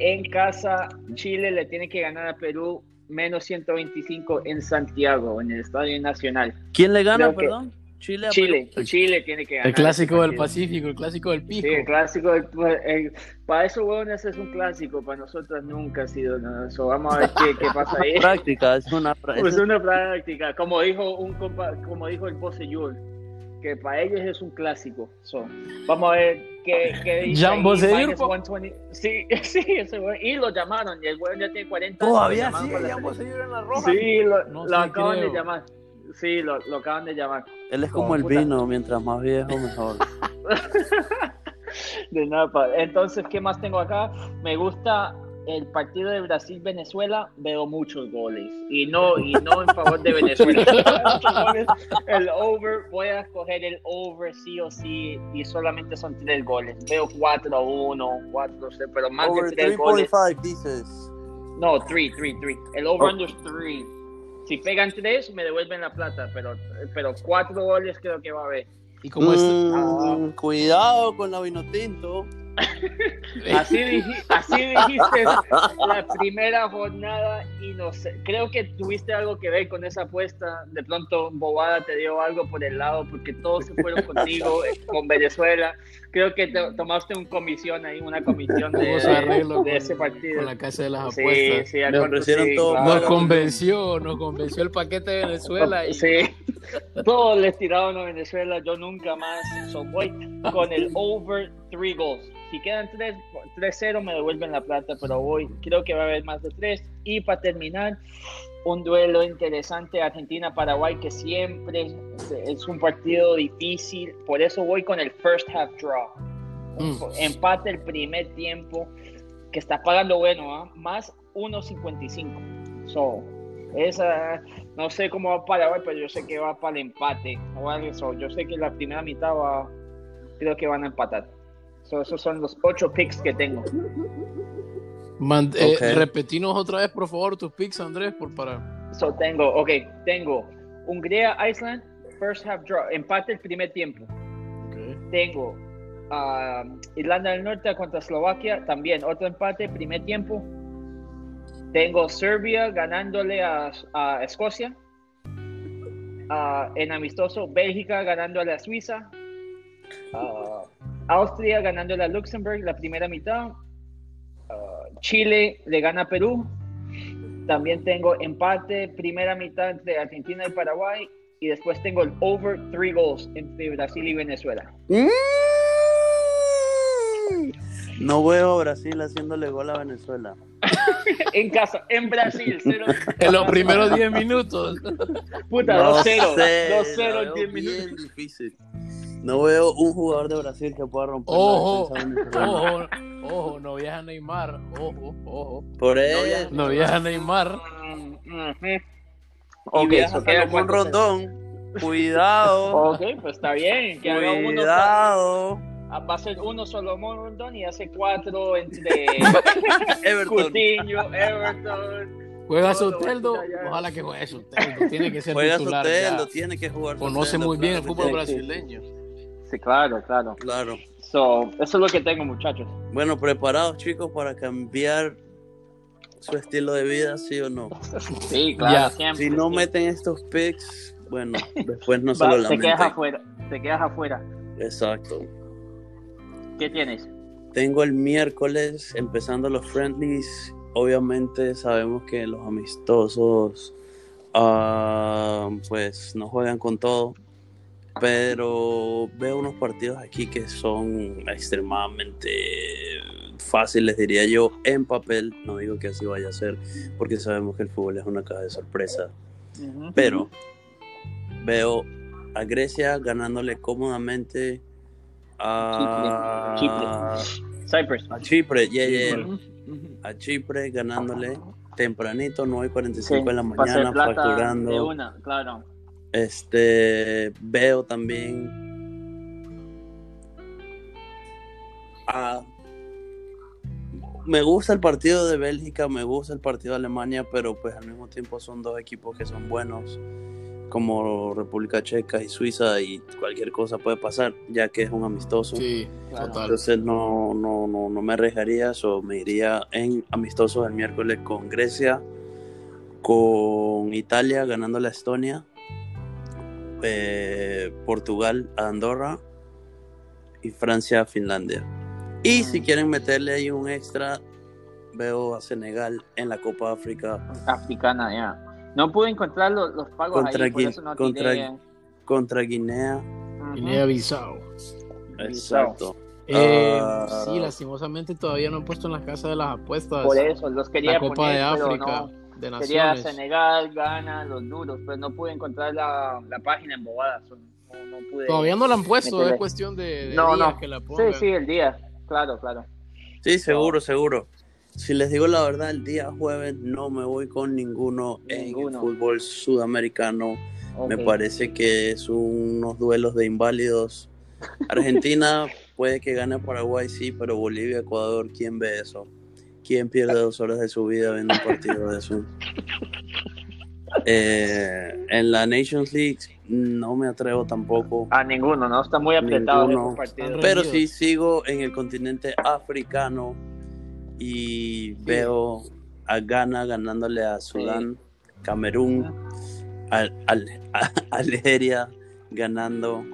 En 0.00 0.24
casa, 0.30 0.88
Chile 1.14 1.50
le 1.50 1.66
tiene 1.66 1.88
que 1.88 2.00
ganar 2.00 2.26
a 2.26 2.34
Perú 2.36 2.82
menos 3.08 3.44
125 3.44 4.42
en 4.46 4.62
Santiago, 4.62 5.40
en 5.40 5.50
el 5.50 5.60
Estadio 5.60 6.00
Nacional. 6.00 6.54
¿Quién 6.72 6.92
le 6.92 7.02
gana, 7.02 7.26
Creo 7.26 7.36
perdón? 7.36 7.72
Chile. 7.98 8.28
a 8.28 8.30
Chile, 8.30 8.70
Perú. 8.74 8.86
Chile 8.86 9.20
tiene 9.20 9.44
que 9.44 9.56
ganar. 9.56 9.66
El 9.68 9.74
clásico 9.74 10.22
del. 10.22 10.34
Pacífico, 10.34 10.88
el 10.88 10.94
clásico 10.94 11.32
del 11.32 11.42
Pico. 11.42 11.68
Sí, 11.68 11.74
el 11.74 11.84
clásico. 11.84 12.32
del- 12.32 12.46
el- 12.86 13.12
para 13.44 13.66
eso, 13.66 13.84
bueno, 13.84 14.14
ese 14.14 14.30
es 14.30 14.38
un 14.38 14.50
clásico. 14.52 15.02
Para 15.02 15.18
nosotros 15.18 15.62
nunca 15.64 16.04
ha 16.04 16.08
sido 16.08 16.38
nada. 16.38 16.68
Eso, 16.68 16.86
vamos 16.86 17.14
a 17.14 17.18
ver 17.18 17.30
qué, 17.36 17.58
qué 17.58 17.66
pasa 17.74 17.98
ahí. 18.02 18.18
Práctica, 18.18 18.76
es 18.76 18.90
una 18.90 19.14
práctica. 19.14 19.42
Pues 19.42 19.58
una 19.58 19.82
práctica. 19.82 20.54
Como 20.54 20.80
dijo 20.80 21.16
un 21.18 21.34
compa- 21.38 21.76
como 21.86 22.06
dijo 22.06 22.26
el 22.26 22.36
Pose 22.36 22.66
Yul, 22.66 22.96
que 23.60 23.76
para 23.76 24.02
ellos 24.02 24.20
es 24.20 24.40
un 24.42 24.50
clásico. 24.50 25.08
So, 25.22 25.44
vamos 25.86 26.12
a 26.12 26.16
ver 26.16 26.42
qué, 26.64 26.92
qué 27.04 27.20
dice. 27.24 27.46
Po. 27.62 27.76
120. 27.76 28.74
Sí, 28.92 29.26
sí, 29.42 29.64
ese 29.68 29.98
güey. 29.98 30.18
Y 30.26 30.36
lo 30.36 30.50
llamaron. 30.50 31.02
Y 31.02 31.06
el 31.08 31.18
güey 31.18 31.38
ya 31.38 31.50
tiene 31.52 31.68
40 31.68 32.04
años. 32.04 32.14
Todavía 32.16 32.50
sí, 32.50 32.56
a 32.56 32.66
ir 32.66 32.76
en 33.40 33.50
la 33.50 33.60
roja. 33.62 33.90
Sí, 33.90 34.22
lo, 34.22 34.44
No 34.44 34.66
lo 34.66 34.76
acaban 34.76 35.18
creo. 35.18 35.30
de 35.30 35.36
llamar. 35.36 35.62
Sí, 36.14 36.42
lo, 36.42 36.58
lo 36.66 36.78
acaban 36.78 37.04
de 37.04 37.14
llamar. 37.14 37.44
Él 37.70 37.84
es 37.84 37.90
como 37.92 38.08
Oh, 38.10 38.14
el 38.16 38.22
puta. 38.22 38.40
vino, 38.40 38.66
mientras 38.66 39.00
más 39.02 39.20
viejo, 39.20 39.56
mejor. 39.56 39.96
De 42.10 42.26
nada, 42.26 42.50
pa- 42.50 42.74
Entonces, 42.76 43.24
¿qué 43.30 43.40
más 43.40 43.60
tengo 43.60 43.78
acá? 43.78 44.10
Me 44.42 44.56
gusta 44.56 45.14
el 45.46 45.66
partido 45.68 46.10
de 46.10 46.20
Brasil-Venezuela 46.20 47.30
veo 47.38 47.66
muchos 47.66 48.10
goles 48.12 48.46
y 48.68 48.86
no 48.86 49.18
y 49.18 49.32
no 49.32 49.62
en 49.62 49.68
favor 49.68 50.00
de 50.02 50.12
Venezuela. 50.12 50.64
Goles. 51.22 51.66
el 52.06 52.28
over, 52.28 52.82
voy 52.90 53.08
a 53.08 53.20
escoger 53.20 53.64
el 53.64 53.80
over 53.84 54.34
sí 54.34 54.60
o 54.60 54.70
sí 54.70 55.18
y 55.32 55.44
solamente 55.44 55.96
son 55.96 56.16
tres 56.18 56.44
goles. 56.44 56.76
Veo 56.88 57.08
4 57.18 57.56
a 57.56 57.60
1, 57.60 58.10
4 58.32 58.66
a 58.66 58.70
0, 58.70 58.90
pero 58.94 59.10
más 59.10 59.28
Over 59.28 59.44
de 59.50 59.56
tres 59.56 59.76
goles. 59.78 60.10
3.5 60.10 60.40
dices. 60.42 61.10
No, 61.58 61.78
3, 61.80 62.12
3, 62.16 62.34
3. 62.40 62.56
El 62.74 62.86
over 62.86 63.08
Oh. 63.08 63.12
under 63.12 63.28
es 63.28 63.36
3. 63.38 63.84
Si 64.46 64.56
pegan 64.58 64.90
3 64.92 65.34
me 65.34 65.44
devuelven 65.44 65.80
la 65.80 65.92
plata, 65.92 66.30
pero 66.34 66.54
pero 66.94 67.14
4 67.22 67.62
goles 67.64 67.98
creo 68.00 68.20
que 68.20 68.30
va 68.32 68.42
a 68.42 68.46
haber. 68.46 68.66
Y 69.02 69.08
como 69.08 69.32
es, 69.32 69.40
Mm, 69.40 70.30
Cuidado 70.32 71.16
con 71.16 71.30
la 71.30 71.40
vino 71.40 71.64
tinto. 71.70 72.26
Así, 73.54 73.76
dij- 73.78 74.24
así 74.28 74.56
dijiste 74.56 75.24
la 75.24 76.06
primera 76.18 76.68
jornada 76.68 77.44
y 77.62 77.72
no 77.74 77.92
sé, 77.92 78.20
creo 78.24 78.50
que 78.50 78.64
tuviste 78.64 79.12
algo 79.14 79.38
que 79.38 79.48
ver 79.50 79.68
con 79.68 79.84
esa 79.84 80.02
apuesta. 80.02 80.64
De 80.66 80.82
pronto 80.82 81.30
Bobada 81.32 81.80
te 81.84 81.96
dio 81.96 82.20
algo 82.20 82.48
por 82.50 82.62
el 82.64 82.78
lado 82.78 83.06
porque 83.08 83.32
todos 83.32 83.66
se 83.66 83.74
fueron 83.74 84.02
contigo 84.02 84.62
con 84.86 85.06
Venezuela. 85.08 85.74
Creo 86.10 86.34
que 86.34 86.48
te- 86.48 86.72
tomaste 86.74 87.16
un 87.16 87.24
comisión 87.24 87.86
ahí, 87.86 88.00
una 88.00 88.22
comisión 88.24 88.72
de, 88.72 88.96
arreglo 89.00 89.62
de 89.62 89.70
con, 89.70 89.76
ese 89.76 89.94
partido. 89.96 90.36
con 90.36 90.46
la 90.46 90.56
casa 90.58 90.82
de 90.82 90.90
las 90.90 91.14
Sí, 91.14 91.20
apuestas. 91.22 91.68
sí, 91.70 91.82
ofrecieron 91.84 92.46
sí, 92.46 92.56
todo. 92.56 92.74
Nos 92.74 92.84
Claro. 92.84 93.06
convenció, 93.06 94.00
nos 94.00 94.16
convenció 94.18 94.62
el 94.64 94.70
paquete 94.70 95.10
de 95.12 95.26
Venezuela 95.26 95.86
y 95.86 95.94
Sí, 95.94 96.34
todos 97.04 97.38
les 97.38 97.56
tiraron 97.58 97.96
a 97.96 98.04
Venezuela, 98.04 98.60
yo 98.64 98.76
nunca 98.76 99.16
más. 99.16 99.40
So 99.70 99.84
voy 99.84 100.10
con 100.52 100.72
el 100.72 100.90
over 100.94 101.50
3 101.70 101.96
goals. 101.96 102.30
Si 102.50 102.60
quedan 102.62 102.90
3 102.96 103.16
3-0 103.56 104.02
me 104.02 104.14
devuelven 104.14 104.52
la 104.52 104.60
plata, 104.60 104.94
pero 105.00 105.20
voy, 105.20 105.48
creo 105.62 105.84
que 105.84 105.94
va 105.94 106.02
a 106.02 106.04
haber 106.04 106.24
más 106.24 106.42
de 106.42 106.50
3. 106.50 106.82
Y 107.04 107.20
para 107.20 107.40
terminar, 107.40 107.98
un 108.64 108.84
duelo 108.84 109.22
interesante 109.22 110.02
Argentina-Paraguay 110.02 110.96
que 110.96 111.10
siempre 111.10 111.94
es 112.46 112.68
un 112.68 112.78
partido 112.78 113.36
difícil, 113.36 114.12
por 114.26 114.42
eso 114.42 114.64
voy 114.64 114.82
con 114.82 115.00
el 115.00 115.10
first 115.10 115.48
half 115.48 115.70
draw. 115.80 116.08
Mm. 116.78 116.96
Empate 117.18 117.70
el 117.70 117.80
primer 117.80 118.28
tiempo 118.34 118.86
que 119.52 119.58
está 119.58 119.82
pagando 119.82 120.18
bueno, 120.18 120.54
¿ah? 120.54 120.70
más 120.74 121.12
1.55. 121.34 122.88
So, 122.88 123.22
esa, 123.76 124.42
no 124.76 124.88
sé 124.90 125.10
cómo 125.10 125.30
va 125.30 125.44
Paraguay, 125.44 125.80
pero 125.84 125.98
yo 125.98 126.08
sé 126.08 126.26
que 126.26 126.38
va 126.38 126.58
para 126.58 126.76
el 126.76 126.86
empate. 126.86 127.38
o 127.56 127.68
algo 127.70 127.88
eso. 127.88 128.12
Yo 128.14 128.30
sé 128.30 128.46
que 128.46 128.56
la 128.56 128.70
primera 128.72 129.02
mitad 129.02 129.34
va, 129.34 129.68
creo 130.38 130.56
que 130.56 130.66
van 130.66 130.84
a 130.84 130.86
empatar. 130.88 131.26
So, 131.82 132.00
esos 132.02 132.20
son 132.22 132.40
los 132.40 132.56
ocho 132.62 132.92
picks 132.92 133.20
que 133.22 133.34
tengo. 133.34 133.64
Man- 135.18 135.50
eh, 135.56 135.74
Ok. 135.76 135.96
repetinos 135.98 136.56
otra 136.56 136.78
vez, 136.78 136.88
por 136.90 137.06
favor, 137.08 137.36
tus 137.36 137.52
picks, 137.52 137.80
Andrés, 137.80 138.14
por 138.14 138.34
para. 138.34 138.60
So, 138.94 139.12
tengo, 139.14 139.48
ok, 139.54 139.70
tengo 140.04 140.44
Hungría, 140.86 141.36
Iceland, 141.48 141.82
first 142.18 142.46
half 142.46 142.62
draw, 142.64 142.84
empate 142.90 143.32
el 143.32 143.38
primer 143.40 143.72
tiempo. 143.72 144.06
Tengo 145.10 145.56
ah, 146.10 146.64
Irlanda 146.96 147.30
del 147.30 147.44
Norte 147.44 147.74
contra 147.76 147.98
Eslovaquia, 147.98 148.64
también 148.66 149.04
otro 149.04 149.26
empate, 149.26 149.68
primer 149.68 150.04
tiempo. 150.04 150.42
Tengo 151.72 152.08
Serbia 152.08 152.70
ganándole 152.70 153.42
a, 153.42 153.70
a 153.94 154.24
Escocia. 154.24 154.74
Ah, 156.28 156.70
en 156.74 156.92
amistoso, 156.92 157.48
Bélgica 157.48 158.02
ganándole 158.02 158.52
a 158.52 158.58
Suiza. 158.58 159.10
Ah, 160.12 160.62
Austria 161.08 161.60
ganándole 161.60 162.04
a 162.04 162.08
Luxemburgo 162.08 162.64
la 162.64 162.76
primera 162.76 163.08
mitad. 163.08 163.52
Ah, 164.48 164.84
Chile 165.00 165.60
le 165.66 165.80
gana 165.80 166.02
a 166.02 166.08
Perú. 166.08 166.46
También 167.46 167.82
tengo 167.84 168.20
empate, 168.20 168.88
primera 168.88 169.34
mitad 169.34 169.70
entre 169.70 169.98
Argentina 169.98 170.44
y 170.46 170.50
Paraguay. 170.50 171.08
Y 171.40 171.48
después 171.48 171.82
tengo 171.82 172.02
el 172.02 172.12
over 172.20 172.60
three 172.70 172.92
goals 172.92 173.28
entre 173.34 173.70
Brasil 173.70 174.06
y 174.06 174.14
Venezuela. 174.14 174.72
Mm. 174.88 175.08
No 178.00 178.24
veo 178.24 178.54
a 178.54 178.58
Brasil 178.64 179.00
haciéndole 179.00 179.48
gol 179.50 179.70
a 179.70 179.78
Venezuela. 179.78 180.34
En 181.32 181.48
casa, 181.50 181.84
en 181.88 182.10
Brasil, 182.10 182.58
cero. 182.62 182.86
En 183.20 183.32
los 183.32 183.46
primeros 183.46 183.94
10 183.94 184.10
minutos. 184.10 184.78
Puta, 185.48 185.74
No 185.76 185.96
2-0. 185.98 186.34
sé, 186.34 186.68
2-0 186.96 186.96
la 186.96 187.20
en 187.20 187.24
veo 187.24 187.34
10 187.34 187.52
bien 187.52 187.66
minutos. 187.84 188.02
difícil. 188.04 188.56
No 189.22 189.42
veo 189.42 189.72
un 189.74 189.92
jugador 189.92 190.28
de 190.28 190.36
Brasil 190.38 190.74
que 190.74 190.86
pueda 190.86 191.06
romper 191.06 191.34
Ojo, 191.36 191.92
la 191.94 192.04
defensa 192.04 192.40
ojo, 192.48 192.88
ojo, 193.22 193.60
no 193.60 193.74
viaja 193.76 194.02
Neymar. 194.02 194.60
Ojo, 194.78 195.14
ojo. 195.26 195.64
Por 195.78 195.96
No 195.96 196.02
eso. 196.02 196.24
viaja- 196.24 196.48
No 196.50 196.68
viaja 196.68 196.98
Neymar. 196.98 197.58
Ok, 199.66 199.88
viaja 199.88 200.18
so 200.18 200.24
quedan 200.24 200.50
Salomón 200.50 200.66
cuántos- 200.66 200.76
Rondón. 200.92 201.40
Cuidado. 201.80 202.76
Ok, 202.92 203.00
pues 203.22 203.36
está 203.36 203.52
bien. 203.52 204.00
Que 204.00 204.10
haga 204.10 204.32
uno. 204.32 205.69
Ah, 205.90 205.98
Va 205.98 206.14
a 206.14 206.18
ser 206.18 206.38
uno 206.40 206.64
Solomón 206.66 207.16
Rondón 207.16 207.56
y 207.56 207.64
hace 207.64 207.88
cuatro 207.88 208.56
entre 208.56 209.06
Everton. 210.04 210.44
Coutinho, 210.44 211.12
Everton. 211.12 212.44
Juega 212.46 212.74
Soteldo. 212.74 213.36
Ojalá 213.68 213.92
que 213.92 214.02
juegue 214.02 214.26
Soteldo. 214.26 214.88
Tiene 214.88 215.12
que 215.12 215.20
ser 215.20 215.34
Juega 215.34 215.58
titular. 215.58 215.84
Soteldo, 215.84 216.26
ya. 216.26 216.32
tiene 216.32 216.58
que 216.58 216.68
jugar 216.68 216.96
Conoce 216.96 217.32
Soteldo, 217.32 217.46
muy 217.48 217.56
bien 217.58 217.74
el 217.74 217.82
fútbol 217.82 218.12
brasileño. 218.12 218.80
Sí, 219.50 219.58
claro, 219.58 220.00
claro. 220.06 220.36
Claro. 220.36 220.76
So, 221.00 221.50
eso 221.58 221.62
es 221.62 221.74
lo 221.74 221.86
que 221.86 222.00
tengo, 222.00 222.24
muchachos. 222.24 222.68
Bueno, 222.92 223.16
preparados 223.18 223.76
chicos 223.78 224.10
para 224.12 224.36
cambiar 224.36 225.16
su 226.20 226.36
estilo 226.36 226.72
de 226.72 226.84
vida, 226.84 227.16
sí 227.18 227.40
o 227.40 227.50
no. 227.50 227.68
Sí, 228.28 228.54
claro, 228.56 228.90
siempre. 228.90 229.24
Si 229.24 229.30
no 229.30 229.48
sí. 229.50 229.56
meten 229.56 229.82
estos 229.88 230.22
picks, 230.24 230.94
bueno, 231.08 231.38
después 231.54 232.00
no 232.02 232.14
se 232.16 232.24
Va, 232.24 232.36
lo 232.36 232.48
te 232.48 232.58
quedas 232.58 232.80
afuera. 232.80 233.20
Te 233.48 233.60
quedas 233.60 233.80
afuera. 233.80 234.22
Exacto. 234.58 235.22
¿Qué 236.60 236.68
tienes? 236.68 237.08
Tengo 237.54 237.82
el 237.82 237.94
miércoles 237.94 238.92
empezando 238.94 239.48
los 239.48 239.66
friendlies. 239.72 240.54
Obviamente 240.74 241.54
sabemos 241.54 242.02
que 242.02 242.26
los 242.26 242.46
amistosos 242.46 243.74
ah, 244.34 245.48
pues 245.70 246.14
no 246.14 246.28
juegan 246.28 246.58
con 246.58 246.76
todo. 246.76 247.14
Pero 247.98 249.08
veo 249.18 249.38
unos 249.38 249.54
partidos 249.54 249.96
aquí 249.96 250.26
que 250.26 250.46
son 250.48 251.26
extremadamente 251.30 252.30
fáciles, 253.38 253.96
diría 253.96 254.26
yo, 254.26 254.52
en 254.64 254.84
papel. 254.84 255.34
No 255.46 255.56
digo 255.56 255.78
que 255.78 255.88
así 255.88 256.04
vaya 256.04 256.28
a 256.28 256.32
ser, 256.32 256.58
porque 256.98 257.16
sabemos 257.16 257.56
que 257.56 257.62
el 257.62 257.70
fútbol 257.70 257.96
es 257.96 258.04
una 258.04 258.22
caja 258.22 258.42
de 258.42 258.50
sorpresa. 258.50 259.10
Pero 259.94 260.28
veo 261.42 261.86
a 262.34 262.44
Grecia 262.44 262.98
ganándole 262.98 263.56
cómodamente 263.56 264.60
a 265.40 267.16
Cyprus. 267.66 268.10
a 268.10 268.20
Chipre, 268.20 268.68
yeah, 268.68 268.86
yeah, 268.86 269.16
Chipre. 269.16 269.38
A 270.02 270.14
Chipre 270.14 270.70
ganándole 270.70 271.38
tempranito, 271.76 272.44
9.45 272.44 273.02
Sí, 273.02 273.14
en 273.14 273.36
la 273.36 273.42
mañana, 273.42 273.92
plata 273.92 274.10
de 274.10 274.14
facturando. 274.14 274.86
una, 274.88 275.16
claro. 275.22 275.64
Este, 276.12 277.32
veo 277.40 277.84
también 277.84 278.50
a... 282.06 282.42
Me 284.26 284.42
gusta 284.42 284.72
el 284.72 284.80
partido 284.80 285.26
de 285.26 285.36
Bélgica, 285.38 285.88
me 285.88 286.02
gusta 286.04 286.34
el 286.34 286.40
partido 286.40 286.74
de 286.74 286.80
Alemania, 286.80 287.24
pero 287.32 287.60
pues 287.60 287.74
al 287.74 287.86
mismo 287.86 288.08
tiempo 288.08 288.38
son 288.38 288.62
dos 288.62 288.78
equipos 288.78 289.16
que 289.16 289.24
son 289.24 289.48
buenos, 289.48 289.98
como 290.70 291.34
República 291.34 291.82
Checa 291.82 292.22
y 292.22 292.28
Suiza, 292.30 292.80
y 292.80 293.00
cualquier 293.18 293.52
cosa 293.52 293.76
puede 293.76 293.98
pasar, 293.98 294.32
ya 294.48 294.68
que 294.68 294.82
es 294.84 294.90
un 294.90 295.04
amistoso. 295.04 295.56
Sí, 295.56 295.86
Claro. 296.08 296.26
total. 296.28 296.42
Entonces 296.44 296.78
no, 296.78 297.34
no, 297.34 297.66
no, 297.68 297.88
no 297.90 298.02
me 298.02 298.14
arriesgaría, 298.14 298.72
o 298.84 299.02
me 299.02 299.18
iría 299.18 299.66
en 299.70 300.04
amistosos 300.10 300.66
el 300.66 300.72
miércoles 300.72 301.18
con 301.22 301.48
Grecia, 301.48 302.00
con 303.02 303.92
Italia 303.92 304.44
ganándole 304.44 304.88
a 304.88 304.90
Estonia, 304.90 305.44
eh, 306.82 307.72
Portugal 307.86 308.48
a 308.56 308.68
Andorra 308.68 309.18
y 310.42 310.50
Francia 310.50 311.02
a 311.02 311.06
Finlandia. 311.06 311.64
Y 312.22 312.44
si 312.44 312.60
quieren 312.60 312.88
meterle 312.88 313.32
ahí 313.34 313.50
un 313.50 313.68
extra, 313.68 314.20
veo 314.94 315.34
a 315.34 315.40
Senegal 315.40 316.04
en 316.16 316.28
la 316.28 316.38
Copa 316.38 316.72
África 316.72 317.24
Africana, 317.46 318.12
ya. 318.12 318.46
No 318.76 318.90
pude 318.92 319.10
encontrar 319.10 319.52
los, 319.52 319.74
los 319.74 319.88
pagos 319.90 320.22
Contra 320.22 320.44
ahí, 320.44 320.50
por 320.50 320.62
eso 320.62 320.82
no 320.82 320.94
contra 320.96 321.32
tiré. 321.32 321.50
contra 322.04 322.40
Guinea. 322.42 322.96
Ujú. 322.96 323.54
Guinea-Bissau. 323.54 324.38
Exacto. 325.18 325.96
Eh, 326.26 326.78
Ah. 326.80 327.06
sí, 327.24 327.38
lastimosamente 327.40 328.14
todavía 328.14 328.50
no 328.50 328.58
han 328.58 328.64
puesto 328.64 328.86
en 328.86 328.92
la 328.92 329.04
casa 329.04 329.28
de 329.28 329.34
las 329.34 329.58
apuestas 329.58 330.04
Por 330.06 330.16
eso, 330.16 330.48
los 330.48 330.68
quería 330.70 330.92
la 330.92 331.00
Copa 331.00 331.14
poner, 331.16 331.34
de 331.38 331.42
África 331.42 331.86
no. 332.02 332.06
de 332.06 332.50
Quería 332.60 332.84
Naciones. 332.94 333.02
Senegal, 333.02 333.70
Ghana, 333.74 334.24
los 334.26 334.48
duros, 334.48 334.78
pero 334.86 334.96
no 334.96 335.10
pude 335.10 335.32
encontrar 335.32 335.74
la, 335.74 336.20
la 336.28 336.38
página 336.38 336.76
en 336.76 336.84
bobadas. 336.84 337.22
No, 337.28 337.36
no 337.84 337.96
pude. 338.12 338.26
Todavía 338.26 338.54
no 338.54 338.68
la 338.68 338.74
han 338.74 338.84
puesto, 338.84 339.26
es 339.28 339.32
cuestión 339.36 339.74
de, 339.74 340.08
de 340.10 340.14
No, 340.14 340.36
días 340.36 340.54
que 340.60 340.68
la 340.68 340.78
Sí, 340.78 340.84
pongan. 340.86 341.14
sí, 341.14 341.26
el 341.26 341.46
día. 341.46 341.76
Claro, 342.06 342.38
claro. 342.38 342.64
Sí, 343.22 343.38
seguro, 343.40 343.80
seguro. 343.80 344.28
Si 344.76 344.94
les 344.94 345.10
digo 345.10 345.26
la 345.26 345.42
verdad, 345.42 345.70
el 345.70 345.84
día 345.84 346.10
jueves 346.16 346.54
no 346.56 346.90
me 346.90 347.04
voy 347.04 347.28
con 347.28 347.54
ninguno, 347.54 348.20
en 348.28 348.48
el 348.48 348.54
fútbol 348.54 349.20
sudamericano. 349.20 350.36
Me 350.88 350.96
parece 350.96 351.52
que 351.52 351.90
es 351.90 352.08
unos 352.08 352.78
duelos 352.78 353.14
de 353.14 353.26
inválidos. 353.26 354.08
Argentina 354.68 355.46
puede 355.76 356.00
que 356.00 356.14
gane 356.14 356.38
Paraguay, 356.38 356.88
sí, 356.88 357.12
pero 357.12 357.36
Bolivia, 357.36 357.80
Ecuador, 357.80 358.30
¿quién 358.32 358.58
ve 358.58 358.80
eso? 358.80 359.06
¿Quién 359.62 359.88
pierde 359.88 360.14
dos 360.14 360.40
horas 360.40 360.58
de 360.60 360.68
su 360.68 360.86
vida 360.86 361.12
viendo 361.12 361.34
un 361.34 361.40
partido 361.40 361.90
de 361.90 361.98
eso? 361.98 362.24
Eh, 364.06 365.06
en 365.08 365.32
la 365.32 365.48
Nations 365.48 365.92
League 365.92 366.20
no 366.48 366.94
me 366.94 367.08
atrevo 367.08 367.44
tampoco. 367.44 368.06
A 368.10 368.22
ninguno, 368.22 368.68
¿no? 368.68 368.82
Está 368.82 369.00
muy 369.00 369.16
apretado 369.16 369.66
Ninguno. 369.66 369.96
Pero 370.40 370.62
sí 370.62 370.86
sigo 370.86 371.44
en 371.44 371.60
el 371.60 371.72
continente 371.72 372.32
africano 372.36 373.34
y 374.20 374.92
veo 375.02 375.62
a 376.06 376.20
Ghana 376.20 376.66
ganándole 376.66 377.24
a 377.24 377.40
Sudán, 377.40 377.98
Camerún, 378.42 379.12
al, 379.90 380.14
al- 380.28 380.46
a- 380.72 380.92
Algeria 381.10 381.88
ganando 382.30 383.04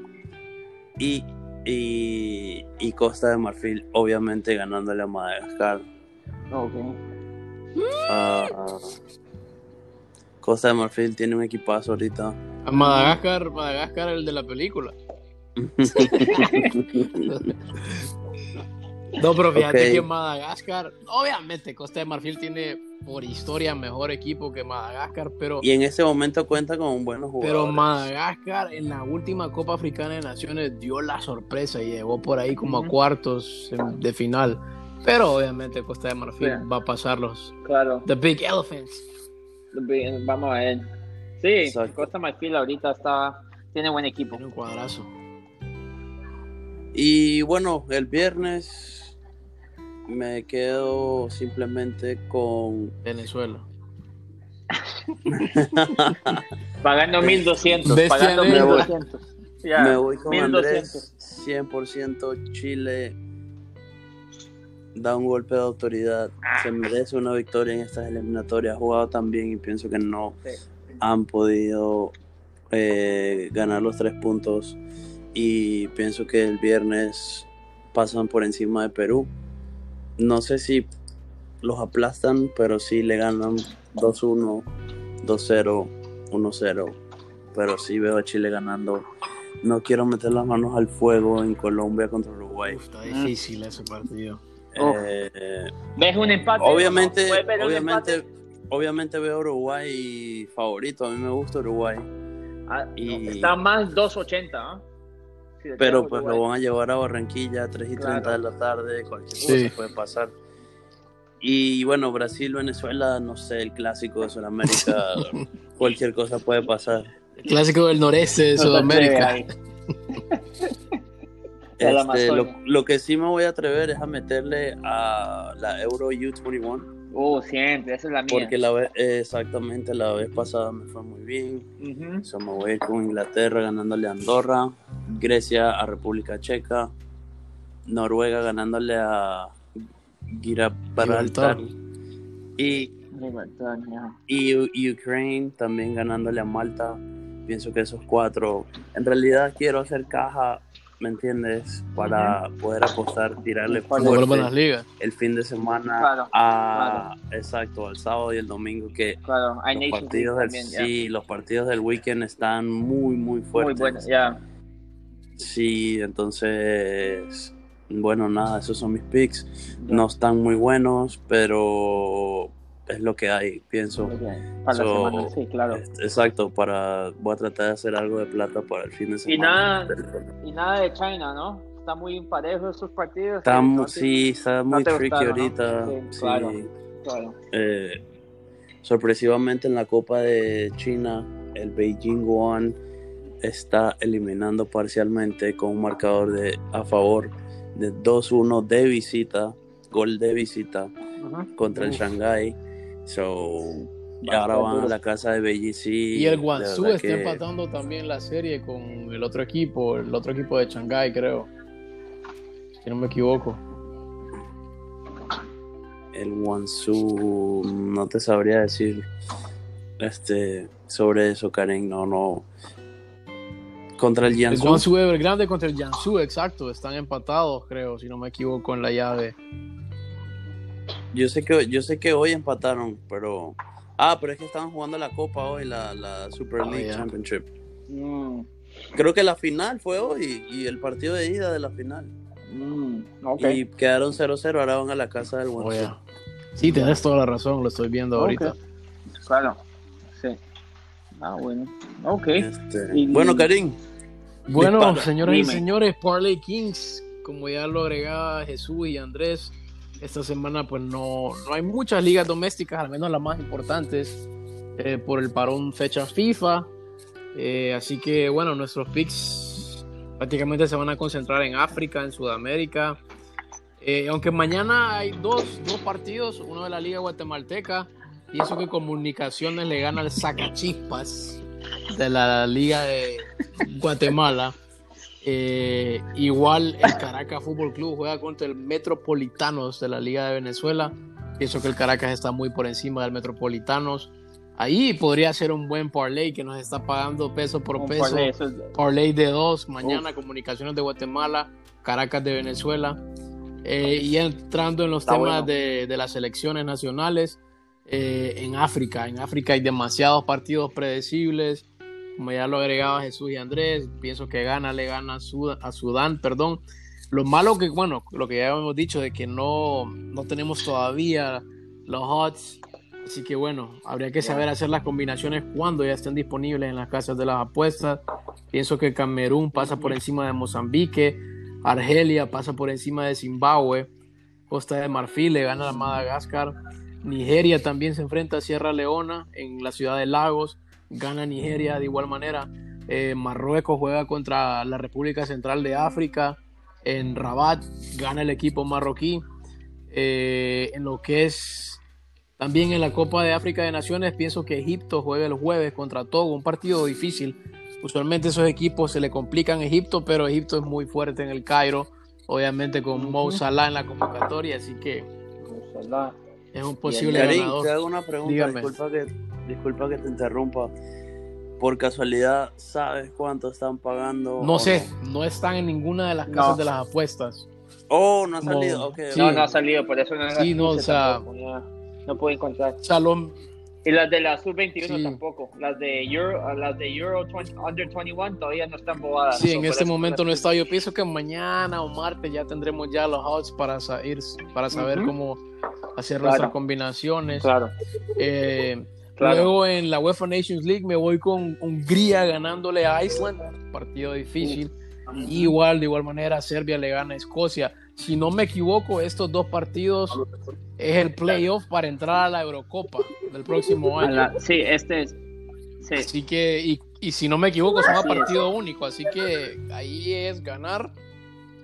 y, 0.99 1.25
y, 1.65 2.67
y 2.79 2.93
Costa 2.93 3.31
de 3.31 3.39
Marfil 3.39 3.87
obviamente 3.93 4.55
ganándole 4.57 5.03
a 5.03 5.07
Madagascar. 5.07 5.81
Ok. 6.53 6.73
Ah, 8.11 8.49
Costa 10.41 10.69
de 10.69 10.75
Marfil 10.75 11.15
tiene 11.17 11.35
un 11.37 11.43
equipazo 11.43 11.93
ahorita. 11.93 12.35
A 12.67 12.71
Madagascar, 12.73 13.51
Madagascar, 13.51 14.09
el 14.11 14.25
de 14.25 14.33
la 14.33 14.43
película. 14.45 14.93
No, 19.23 19.35
pero 19.35 19.53
fíjate 19.53 19.93
que 19.93 20.03
Madagascar, 20.03 20.93
obviamente 21.07 21.75
Costa 21.75 22.01
de 22.01 22.07
Marfil 22.07 22.39
tiene 22.39 22.79
por 23.05 23.25
historia 23.25 23.75
mejor 23.75 24.11
equipo 24.11 24.53
que 24.53 24.65
Madagascar, 24.65 25.31
pero, 25.39 25.61
y 25.63 25.71
en 25.71 25.83
ese 25.83 26.03
momento 26.03 26.47
cuenta 26.47 26.77
con 26.77 27.05
buenos 27.05 27.31
jugadores. 27.31 27.63
pero 27.63 27.73
Madagascar 27.73 28.75
en 28.75 28.89
la 28.89 29.03
última 29.05 29.51
Copa 29.53 29.75
Africana 29.75 30.15
de 30.15 30.21
Naciones 30.21 30.79
dio 30.81 31.01
la 31.01 31.21
sorpresa 31.21 31.83
y 31.83 31.93
llegó 31.93 32.21
por 32.21 32.39
ahí 32.39 32.55
como 32.55 32.79
a 32.79 32.87
cuartos 32.87 33.71
de 33.99 34.13
final. 34.13 34.59
Pero 35.05 35.35
obviamente 35.35 35.83
Costa 35.83 36.09
de 36.09 36.15
Marfil 36.17 36.51
va 36.71 36.79
a 36.79 36.85
pasarlos. 36.85 37.55
Claro. 37.65 38.03
The 38.07 38.17
Big 38.17 38.43
Elephants. 38.43 39.05
Vamos 40.25 40.51
a 40.51 40.55
ver. 40.55 40.81
Sí, 41.41 41.49
Exacto. 41.49 41.95
Costa 41.95 42.19
Marfil 42.19 42.57
ahorita 42.57 42.91
está, 42.91 43.41
tiene 43.73 43.89
buen 43.89 44.05
equipo. 44.05 44.31
Tiene 44.31 44.47
un 44.47 44.53
cuadrazo. 44.53 45.07
Y 46.95 47.43
bueno, 47.43 47.85
el 47.91 48.07
viernes 48.07 49.19
me 50.09 50.45
quedo 50.45 51.29
simplemente 51.31 52.19
con 52.29 52.93
Venezuela. 53.03 53.59
Pagando 56.83 57.23
1200. 57.23 57.95
Bestia 57.97 58.19
Pagando 58.19 58.45
negra. 58.45 58.65
1200. 58.65 59.21
Ya, 59.65 59.83
me 59.83 59.97
voy 59.97 60.17
con 60.17 60.31
1200. 60.31 60.55
Andrés 60.55 61.15
100% 61.47 62.53
Chile 62.53 63.15
da 64.95 65.17
un 65.17 65.27
golpe 65.27 65.55
de 65.55 65.61
autoridad 65.61 66.31
se 66.63 66.73
merece 66.73 67.17
una 67.19 67.35
victoria 67.35 67.75
en 67.75 67.81
estas 67.81 68.09
eliminatorias 68.09 68.77
ha 68.77 68.79
jugado 68.79 69.09
tan 69.11 69.31
bien 69.31 69.53
y 69.53 69.57
pienso 69.57 69.91
que 69.91 69.99
no 69.99 70.33
Sí. 70.43 70.51
han 71.01 71.27
podido 71.27 72.13
eh, 72.71 73.51
ganar 73.53 73.83
los 73.83 73.99
tres 73.99 74.15
puntos 74.23 74.75
y 75.39 75.89
pienso 75.89 76.27
que 76.27 76.43
el 76.45 76.57
viernes 76.57 77.47
pasan 77.93 78.27
por 78.27 78.43
encima 78.43 78.83
de 78.85 78.89
Perú 78.89 79.27
no 80.17 80.41
sé 80.41 80.59
si 80.59 80.87
los 81.61 81.79
aplastan 81.79 82.51
pero 82.57 82.79
sí 82.79 83.03
le 83.03 83.19
ganan 83.19 83.57
2-1 83.97 84.63
2-0 85.27 85.89
1-0 86.31 86.93
pero 87.55 87.77
sí 87.77 87.99
veo 87.99 88.17
a 88.17 88.23
Chile 88.25 88.49
ganando 88.49 89.05
no 89.63 89.83
quiero 89.83 90.07
meter 90.07 90.33
las 90.33 90.47
manos 90.47 90.75
al 90.75 90.89
fuego 90.89 91.45
en 91.45 91.55
Colombia 91.55 92.09
contra 92.09 92.33
Uruguay 92.33 92.75
Uf, 92.77 92.85
está 92.85 93.03
difícil 93.03 93.63
ese 93.63 93.83
partido. 93.85 94.39
Eh, 94.75 95.31
¿Ves 95.97 96.17
un 96.17 96.31
empate? 96.31 96.63
obviamente, 96.65 97.31
obviamente, 97.63 98.15
empate? 98.15 98.35
obviamente 98.69 99.19
veo 99.19 99.39
Uruguay 99.41 100.47
favorito. 100.55 101.07
A 101.07 101.11
mí 101.11 101.17
me 101.17 101.31
gusta 101.31 101.61
Uruguay, 101.61 101.97
Ah, 102.69 102.87
y- 102.97 103.07
no, 103.07 103.31
Está 103.31 103.57
más 103.57 103.95
280, 103.95 104.59
¿ah? 104.61 104.81
Si 105.73 105.79
pero 105.79 106.07
pues 106.09 106.23
Uruguay. 106.23 106.37
lo 106.37 106.43
van 106.43 106.53
a 106.53 106.59
llevar 106.59 106.91
a 106.91 106.97
Barranquilla 106.97 107.65
a 107.65 107.71
3 107.71 107.89
y 107.93 107.97
30 107.97 108.23
Claro. 108.23 108.31
de 108.43 108.51
la 108.51 108.59
tarde. 108.59 109.03
Cualquier 109.05 109.37
Sí. 109.37 109.65
cosa 109.65 109.77
puede 109.77 109.95
pasar. 109.95 110.29
Y 111.41 111.85
bueno, 111.85 112.11
Brasil, 112.13 112.55
Venezuela, 112.55 113.21
no 113.21 113.37
sé, 113.37 113.61
el 113.63 113.73
clásico 113.73 114.23
de 114.23 114.31
Sudamérica, 114.31 115.05
cualquier 115.79 116.15
cosa 116.15 116.39
puede 116.39 116.63
pasar. 116.63 117.05
El 117.37 117.43
clásico 117.45 117.87
del 117.87 118.01
noreste 118.01 118.43
de 118.43 118.55
No, 118.57 118.63
Sudamérica. 118.63 119.37
Este, 121.79 122.29
lo, 122.29 122.49
lo 122.65 122.85
que 122.87 122.99
sí 122.99 123.19
me 123.19 123.27
voy 123.27 123.45
a 123.45 123.51
atrever 123.51 123.91
es 123.91 123.99
a 124.01 124.07
meterle 124.07 124.77
a 124.83 125.53
la 125.59 125.83
Euro 125.83 126.09
U21. 126.11 126.96
Uh, 127.19 127.41
siempre, 127.41 127.95
esa 127.95 128.09
es 128.09 128.13
la 128.13 128.23
mía. 128.23 128.29
Porque 128.31 128.59
la 128.59 128.71
vez, 128.73 128.91
exactamente 128.95 129.95
la 129.95 130.13
vez 130.13 130.29
pasada 130.29 130.71
me 130.71 130.85
fue 130.85 131.03
muy 131.03 131.23
bien. 131.23 131.63
Ujú. 131.81 132.23
So, 132.23 132.39
me 132.39 132.53
voy 132.53 132.73
a 132.73 132.75
ir 132.75 132.79
con 132.81 133.03
Inglaterra 133.05 133.63
ganándole 133.63 134.07
a 134.07 134.11
Andorra, 134.11 134.69
Grecia 135.19 135.71
a 135.71 135.87
República 135.87 136.39
Checa, 136.39 136.91
Noruega 137.87 138.43
ganándole 138.43 138.97
a 138.99 139.49
Gibraltar 140.43 141.57
y, 142.59 142.91
y 144.27 144.55
U- 144.55 144.71
Ukraine 144.93 145.51
también 145.57 145.95
ganándole 145.95 146.41
a 146.41 146.45
Malta. 146.45 146.97
Pienso 147.47 147.73
que 147.73 147.81
esos 147.81 148.03
cuatro. 148.03 148.67
En 148.95 149.05
realidad 149.05 149.55
quiero 149.57 149.81
hacer 149.81 150.05
caja, 150.07 150.61
¿me 151.01 151.09
entiendes? 151.11 151.85
Para 151.95 152.49
poder 152.61 152.85
apostar, 152.85 153.37
tirarle 153.43 153.81
las 153.81 153.89
fuerte 153.89 154.51
ligas. 154.53 154.87
el 155.01 155.13
fin 155.13 155.35
de 155.35 155.43
semana 155.45 155.99
Claro, 155.99 156.29
a 156.33 157.15
exacto 157.33 157.89
al 157.89 157.97
sábado 157.97 158.33
y 158.33 158.39
el 158.39 158.47
domingo 158.47 158.89
que 158.95 159.17
Claro, 159.23 159.61
hay 159.63 159.91
los 159.91 160.01
partidos 160.01 160.39
del 160.39 160.49
también, 160.49 160.67
sí, 160.67 161.09
los 161.09 161.25
partidos 161.27 161.69
del 161.69 161.81
weekend 161.81 162.23
están 162.23 162.71
muy 162.71 163.15
muy 163.17 163.41
Muy 163.41 163.51
fuertes. 163.51 163.79
bueno, 163.79 164.01
ya. 164.09 164.41
Sí, 165.37 166.01
entonces, 166.01 167.53
bueno, 167.91 168.29
nada, 168.31 168.59
esos 168.61 168.79
son 168.79 168.95
mis 168.95 169.03
picks. 169.03 169.77
No 169.83 170.07
están 170.07 170.39
muy 170.43 170.55
buenos, 170.55 171.21
pero 171.29 172.51
es 172.89 173.01
lo 173.01 173.17
que 173.17 173.29
hay, 173.31 173.61
pienso. 173.69 174.09
Para 174.65 174.77
So, 174.79 174.85
la 175.05 175.11
semana, 175.11 175.31
sí, 175.31 175.47
claro. 175.47 175.77
Exacto, 175.77 176.51
para 176.51 177.11
voy 177.21 177.35
a 177.35 177.37
tratar 177.37 177.67
de 177.67 177.73
hacer 177.73 177.97
algo 177.97 178.19
de 178.19 178.27
plata 178.27 178.63
para 178.63 178.85
el 178.85 178.93
fin 178.93 179.11
de 179.13 179.19
semana. 179.19 179.85
nada- 179.85 180.25
Y 180.45 180.53
nada 180.53 180.81
de 180.81 180.93
China, 180.93 181.35
¿no? 181.35 181.61
Está 181.81 181.95
muy 181.95 182.21
parejo 182.23 182.71
esos 182.71 182.91
partidos. 182.91 183.39
Está, 183.39 183.61
¿no? 183.63 183.87
sí, 183.89 184.31
está 184.31 184.63
muy 184.65 184.83
tricky 184.83 185.09
gustaron, 185.11 185.37
¿no? 185.37 185.43
ahorita. 185.43 185.87
Sí, 185.87 185.93
sí. 186.11 186.21
claro. 186.21 186.53
Claro. 187.05 187.35
Eh, 187.53 188.05
sorpresivamente 188.83 189.69
en 189.69 189.75
la 189.75 189.85
Copa 189.85 190.21
de 190.21 190.73
China, 190.77 191.25
el 191.55 191.71
Beijing 191.71 192.25
One 192.29 192.75
está 193.43 193.97
eliminando 194.01 194.65
parcialmente 194.67 195.57
con 195.57 195.71
un 195.71 195.83
marcador 195.83 196.33
de 196.33 196.59
a 196.73 196.85
favor 196.85 197.31
de 197.77 197.93
2-1 197.93 198.63
de 198.67 198.85
visita, 198.85 199.55
gol 199.91 200.19
de 200.19 200.35
visita 200.35 200.89
contra 201.57 201.85
el 201.85 201.91
Uf. 201.91 201.97
Shanghai. 201.99 202.57
So, 203.07 203.63
y 204.23 204.31
ahora 204.35 204.57
van 204.57 204.81
a 204.81 204.89
la 204.89 204.99
casa 205.01 205.33
de. 205.33 205.73
Sí, 205.73 206.17
Y 206.19 206.27
el 206.27 206.39
Guangzhou 206.39 206.87
está 206.87 207.09
que- 207.09 207.15
empatando 207.15 207.69
también 207.71 208.07
la 208.09 208.21
serie 208.21 208.61
con 208.63 208.83
el 209.13 209.23
otro 209.23 209.43
equipo, 209.43 209.97
el 209.97 210.15
otro 210.15 210.33
equipo 210.33 210.59
de 210.59 210.67
Shanghái, 210.67 211.13
creo. 211.13 211.47
Si 212.85 212.91
no 212.91 212.97
me 212.97 213.07
equivoco. 213.07 213.57
El 216.13 216.33
Wansu, 216.33 217.63
no 217.65 218.07
te 218.07 218.19
sabría 218.21 218.61
decir 218.63 219.03
este 219.99 220.69
sobre 220.87 221.31
eso, 221.31 221.51
Karen. 221.53 221.89
No, 221.89 222.07
no. 222.07 222.45
Contra 223.99 224.27
el 224.27 224.33
El 224.33 224.39
Jiangsu. 224.39 224.63
Guangzhou 224.67 224.97
Evergrande 224.97 225.47
contra 225.47 225.69
el 225.69 225.75
Jiangsu, 225.77 226.19
exacto. 226.19 226.71
Están 226.71 226.95
empatados, 226.95 227.65
creo, 227.67 227.99
si 227.99 228.09
no 228.09 228.17
me 228.19 228.29
equivoco, 228.29 228.75
en 228.75 228.83
la 228.83 228.91
llave. 228.91 229.35
Yo 231.17 231.29
sé 231.29 231.43
que 231.45 231.67
yo 231.67 231.83
sé 231.83 231.99
que 231.99 232.13
hoy 232.13 232.33
empataron, 232.33 232.99
pero 233.09 233.55
ah, 233.99 234.19
pero 234.21 234.33
es 234.33 234.39
que 234.39 234.45
estaban 234.45 234.71
jugando 234.71 234.99
la 234.99 235.11
Copa 235.11 235.45
hoy, 235.45 235.65
la, 235.65 235.95
la 235.95 236.31
Super 236.31 236.61
Oh, 236.63 236.71
League. 236.71 236.91
Championship. 236.93 237.45
Mm, 237.89 238.41
Creo 238.95 239.15
que 239.15 239.23
la 239.23 239.37
final 239.37 239.81
fue 239.81 239.99
hoy 239.99 240.45
y 240.51 240.67
el 240.67 240.79
partido 240.79 241.15
de 241.15 241.27
ida 241.27 241.51
de 241.53 241.59
la 241.59 241.71
final. 241.71 242.05
mm. 242.53 242.99
Y 243.51 243.65
quedaron 243.67 244.13
0-0, 244.13 244.61
ahora 244.61 244.77
van 244.77 244.91
a 244.91 244.95
la 244.95 245.09
casa 245.09 245.39
del 245.39 245.49
Guangzhou. 245.49 245.87
Oye. 245.87 245.91
Sí, 246.55 246.73
tienes 246.73 247.01
toda 247.03 247.17
la 247.17 247.27
razón, 247.27 247.63
lo 247.63 247.69
estoy 247.69 247.89
viendo 247.89 248.19
ahorita. 248.21 248.55
Claro. 249.27 249.57
Sí. 250.21 250.29
Ah, 251.21 251.37
bueno. 251.41 251.65
Ok. 252.05 252.27
Este, 252.29 252.91
Y- 252.95 253.07
Bueno, 253.07 253.35
Karim, 253.37 253.73
Bueno, 254.49 254.95
señoras 254.97 255.37
y 255.37 255.45
señores, 255.45 255.97
Parley 256.03 256.39
Kings, 256.41 257.03
como 257.25 257.49
ya 257.49 257.67
lo 257.67 257.83
agregaba 257.83 258.45
Jesús 258.47 258.87
y 258.89 258.97
Andrés, 258.99 259.53
esta 260.01 260.23
semana 260.23 260.67
pues 260.67 260.83
no, 260.83 261.31
no 261.47 261.55
hay 261.55 261.63
muchas 261.63 262.03
ligas 262.03 262.27
domésticas, 262.27 262.81
al 262.81 262.91
menos 262.91 263.11
las 263.11 263.21
más 263.21 263.39
importantes, 263.39 264.29
eh, 264.79 264.99
por 264.99 265.21
el 265.21 265.31
parón 265.31 265.73
fecha 265.73 266.07
FIFA. 266.07 266.67
Eh, 267.37 267.75
así 267.75 267.99
que 267.99 268.29
bueno, 268.29 268.55
nuestros 268.55 268.89
picks 268.89 269.87
prácticamente 270.19 270.67
se 270.67 270.77
van 270.77 270.89
a 270.89 270.97
concentrar 270.97 271.43
en 271.43 271.55
África, 271.55 272.03
en 272.03 272.13
Sudamérica. 272.13 272.99
Eh, 273.81 274.09
aunque 274.09 274.31
mañana 274.31 274.97
hay 274.99 275.13
dos, 275.13 275.45
dos 275.67 275.79
partidos, 275.81 276.41
uno 276.41 276.65
de 276.65 276.71
la 276.71 276.81
Liga 276.81 276.99
Guatemalteca, 276.99 277.87
pienso 278.33 278.57
que 278.57 278.67
Comunicaciones 278.67 279.67
le 279.67 279.81
gana 279.81 280.01
al 280.01 280.11
Sacachispas 280.11 281.41
de 281.97 282.11
la 282.11 282.47
Liga 282.47 282.83
de 282.83 283.19
Guatemala. 283.79 284.53
Eh, 285.29 286.01
igual 286.15 286.77
el 286.83 286.97
Caracas 286.99 287.43
Fútbol 287.43 287.73
Club 287.73 287.97
juega 287.97 288.21
contra 288.21 288.47
el 288.47 288.55
Metropolitanos 288.55 289.81
de 289.81 289.89
la 289.89 290.01
Liga 290.01 290.29
de 290.29 290.35
Venezuela. 290.35 290.93
Pienso 291.37 291.61
que 291.61 291.67
el 291.67 291.75
Caracas 291.75 292.13
está 292.13 292.31
muy 292.31 292.51
por 292.51 292.67
encima 292.67 293.03
del 293.03 293.11
Metropolitanos. 293.11 294.13
Ahí 294.57 294.95
podría 294.95 295.33
ser 295.33 295.51
un 295.51 295.69
buen 295.69 295.91
parlay 295.91 296.33
que 296.33 296.45
nos 296.45 296.59
está 296.61 296.85
pagando 296.87 297.35
peso 297.35 297.59
por 297.61 297.77
Un 297.77 297.87
peso. 297.89 298.03
parlay, 298.05 298.29
es- 298.31 298.39
Parlay 298.75 299.13
de 299.13 299.27
dos, 299.27 299.69
mañana 299.69 300.15
Comunicaciones 300.15 300.75
de 300.77 300.81
Guatemala, 300.81 301.51
Caracas 301.83 302.23
de 302.23 302.33
Venezuela. 302.35 302.97
Eh, 303.65 303.99
y 304.01 304.17
entrando 304.17 304.85
en 304.85 304.93
los 304.93 305.03
Está 305.03 305.15
temas 305.15 305.29
bueno. 305.29 305.47
de, 305.47 305.87
de 305.89 305.97
las 305.97 306.13
selecciones 306.13 306.65
nacionales, 306.65 307.41
eh, 307.85 308.35
en 308.39 308.55
África. 308.55 309.09
En 309.09 309.19
África 309.19 309.55
hay 309.55 309.61
demasiados 309.61 310.23
partidos 310.25 310.73
predecibles. 310.73 311.67
Como 312.17 312.33
ya 312.33 312.47
lo 312.47 312.59
agregaba 312.59 313.03
Jesús 313.03 313.31
y 313.31 313.37
Andrés, 313.37 313.89
pienso 314.01 314.29
que 314.29 314.43
gana, 314.43 314.73
le 314.73 314.87
gana 314.87 315.17
a 315.17 315.73
Sudán, 315.73 316.21
perdón. 316.21 316.61
Lo 317.11 317.25
malo 317.25 317.57
que, 317.59 317.69
bueno, 317.69 318.05
lo 318.11 318.27
que 318.27 318.39
ya 318.39 318.49
hemos 318.49 318.75
dicho 318.75 319.01
de 319.01 319.13
que 319.13 319.27
no, 319.27 319.87
no 319.87 320.25
tenemos 320.25 320.65
todavía 320.65 321.43
los 321.85 322.03
odds. 322.03 322.61
Así 323.07 323.23
que 323.23 323.37
bueno, 323.37 323.79
habría 323.85 324.11
que 324.11 324.21
saber 324.21 324.49
hacer 324.49 324.69
las 324.69 324.83
combinaciones 324.83 325.45
cuando 325.55 325.85
ya 325.85 325.93
estén 325.93 326.17
disponibles 326.17 326.69
en 326.69 326.75
las 326.75 326.89
casas 326.89 327.17
de 327.17 327.25
las 327.25 327.41
apuestas. 327.41 328.01
Pienso 328.51 328.79
que 328.79 328.93
Camerún 328.93 329.53
pasa 329.53 329.77
por 329.77 329.93
encima 329.93 330.27
de 330.27 330.33
Mozambique, 330.33 331.17
Argelia 331.63 332.31
pasa 332.31 332.55
por 332.55 332.69
encima 332.69 333.07
de 333.07 333.15
Zimbabue, 333.15 333.89
Costa 334.49 334.77
de 334.77 334.89
Marfil 334.89 335.35
le 335.35 335.45
gana 335.45 335.69
a 335.69 335.73
Madagascar, 335.73 336.55
Nigeria 337.05 337.63
también 337.63 337.95
se 337.95 338.03
enfrenta 338.03 338.39
a 338.39 338.41
Sierra 338.41 338.73
Leona 338.73 339.29
en 339.33 339.63
la 339.63 339.71
ciudad 339.71 339.97
de 339.97 340.07
Lagos, 340.07 340.59
gana 340.91 341.27
Nigeria 341.27 341.79
de 341.79 341.85
igual 341.85 342.07
manera, 342.07 342.49
Eh, 342.89 343.15
Marruecos 343.17 343.81
juega 343.81 344.07
contra 344.07 344.65
la 344.65 344.79
República 344.79 345.27
Central 345.27 345.65
de 345.65 345.75
África 345.75 346.37
en 346.85 347.17
Rabat, 347.17 347.65
gana 347.97 348.23
el 348.23 348.31
equipo 348.31 348.65
marroquí, 348.65 349.21
Eh, 349.99 350.71
en 350.75 350.85
lo 350.85 351.01
que 351.01 351.25
es 351.25 351.81
también 352.37 352.73
en 352.73 352.81
la 352.83 352.93
Copa 352.93 353.25
de 353.25 353.33
África 353.33 353.63
de 353.63 353.73
Naciones, 353.73 354.13
pienso 354.13 354.45
que 354.45 354.59
Egipto 354.59 355.01
juega 355.03 355.25
el 355.27 355.33
jueves 355.33 355.73
contra 355.73 356.05
Togo, 356.05 356.35
un 356.35 356.43
partido 356.43 356.85
difícil. 356.85 357.35
Usualmente 357.83 358.29
esos 358.29 358.47
equipos 358.47 358.93
se 358.93 359.01
le 359.01 359.11
complican 359.11 359.61
a 359.61 359.65
Egipto, 359.65 360.05
pero 360.05 360.29
Egipto 360.29 360.59
es 360.59 360.63
muy 360.63 360.85
fuerte 360.87 361.23
en 361.23 361.31
el 361.31 361.45
Cairo, 361.45 361.87
obviamente 362.27 362.83
con 362.83 363.11
Mo. 363.11 363.31
Salah 363.33 363.69
en 363.69 363.75
la 363.75 363.87
convocatoria, 363.87 364.57
así 364.57 364.75
que 364.75 365.03
es 366.53 366.63
un 366.63 366.77
posible 366.77 367.19
ganador. 367.19 367.65
te 367.65 367.71
hago 367.71 367.87
una 367.87 368.03
pregunta, 368.03 368.33
Dígame. 368.33 368.61
disculpa 368.61 368.91
que, 368.91 369.07
disculpa 369.49 369.89
que 369.89 369.99
te 369.99 370.09
interrumpa. 370.09 370.69
Por 371.61 371.79
casualidad, 371.79 372.51
¿sabes 372.57 373.11
cuánto 373.17 373.51
están 373.51 373.79
pagando? 373.79 374.43
No 374.45 374.59
sé, 374.59 374.87
no 375.11 375.25
están 375.25 375.55
en 375.57 375.67
ninguna 375.67 376.09
de 376.11 376.15
las 376.15 376.29
casas 376.29 376.51
No. 376.51 376.57
de 376.57 376.65
las 376.67 376.87
apuestas. 376.89 377.49
Oh, 377.89 378.27
no 378.29 378.37
ha 378.39 378.41
No. 378.41 378.53
salido. 378.53 378.93
Sí. 378.97 379.03
No, 379.19 379.29
ok. 379.29 379.35
no 379.35 379.43
ha 379.43 379.49
salido, 379.49 379.87
por 379.87 379.99
eso 379.99 380.15
no 380.15 380.31
Sí, 380.33 380.55
no, 380.55 380.69
o 380.71 380.79
sea-. 380.79 381.21
No 382.07 382.17
puedo 382.19 382.35
encontrar. 382.35 382.77
Salón, 382.81 383.33
Y 383.85 383.93
las 383.93 384.11
de 384.11 384.19
la 384.21 384.37
sub-21 384.39 384.97
Sí. 384.97 385.03
tampoco. 385.05 385.49
Las 385.61 385.79
de 385.79 386.03
Euro, 386.03 386.53
las 386.57 386.77
de 386.77 386.93
Euro 386.93 387.25
20 387.33 387.55
Under 387.57 387.87
21 387.89 388.37
todavía 388.37 388.67
no 388.67 388.75
están 388.77 389.01
bobadas. 389.01 389.39
sí, 389.39 389.53
en 389.53 389.65
este 389.65 389.85
momento 389.85 390.25
no 390.25 390.33
está. 390.33 390.53
Yo 390.53 390.67
pienso 390.69 390.93
que 390.93 391.05
mañana 391.05 391.81
o 391.83 391.89
martes 391.89 392.33
ya 392.33 392.45
tendremos 392.45 392.89
ya 392.93 393.07
los 393.07 393.21
odds 393.25 393.53
para, 393.53 393.79
sa- 393.79 394.05
ir, 394.05 394.19
para 394.53 394.69
saber 394.71 395.05
cómo 395.05 395.39
hacer 395.97 396.17
Claro. 396.19 396.31
nuestras 396.31 396.51
combinaciones. 396.51 397.43
Claro, 397.43 397.71
Eh, 398.19 398.85
claro. 399.17 399.35
Luego 399.37 399.67
en 399.67 399.91
la 399.91 399.99
UEFA 399.99 400.27
Nations 400.27 400.65
League 400.65 400.87
me 400.87 400.97
voy 400.97 401.19
con 401.19 401.57
Hungría 401.61 402.25
ganándole 402.25 402.87
a 402.87 403.03
Iceland, 403.05 403.73
partido 403.73 404.13
difícil. 404.13 404.71
Igual, 405.29 405.79
de 405.81 405.87
igual 405.87 406.03
manera, 406.05 406.41
Serbia 406.43 406.79
le 406.79 406.91
gana 406.91 407.15
a 407.15 407.17
Escocia. 407.17 407.73
Si 407.95 408.17
no 408.17 408.31
me 408.31 408.43
equivoco, 408.43 409.01
estos 409.01 409.31
dos 409.33 409.47
partidos 409.47 410.11
es 410.79 410.97
el 410.97 411.15
playoff 411.15 411.65
para 411.67 411.89
entrar 411.89 412.27
a 412.27 412.29
la 412.31 412.43
Eurocopa 412.43 412.99
del 413.33 413.43
próximo 413.45 413.99
año. 414.01 414.15
la- 414.15 414.35
sí, 414.41 414.61
este 414.61 415.03
es. 415.03 415.15
Sí, 415.81 415.95
Así 415.95 416.23
que, 416.23 416.61
y, 416.65 416.81
y 417.01 417.13
si 417.13 417.29
no 417.29 417.39
me 417.39 417.49
equivoco, 417.49 417.81
son 417.83 417.95
a 417.95 418.01
es. 418.01 418.07
partido 418.07 418.51
único. 418.51 418.85
Así 418.85 419.05
que 419.15 419.57
ahí 419.73 420.13
es 420.13 420.43
ganar 420.43 420.91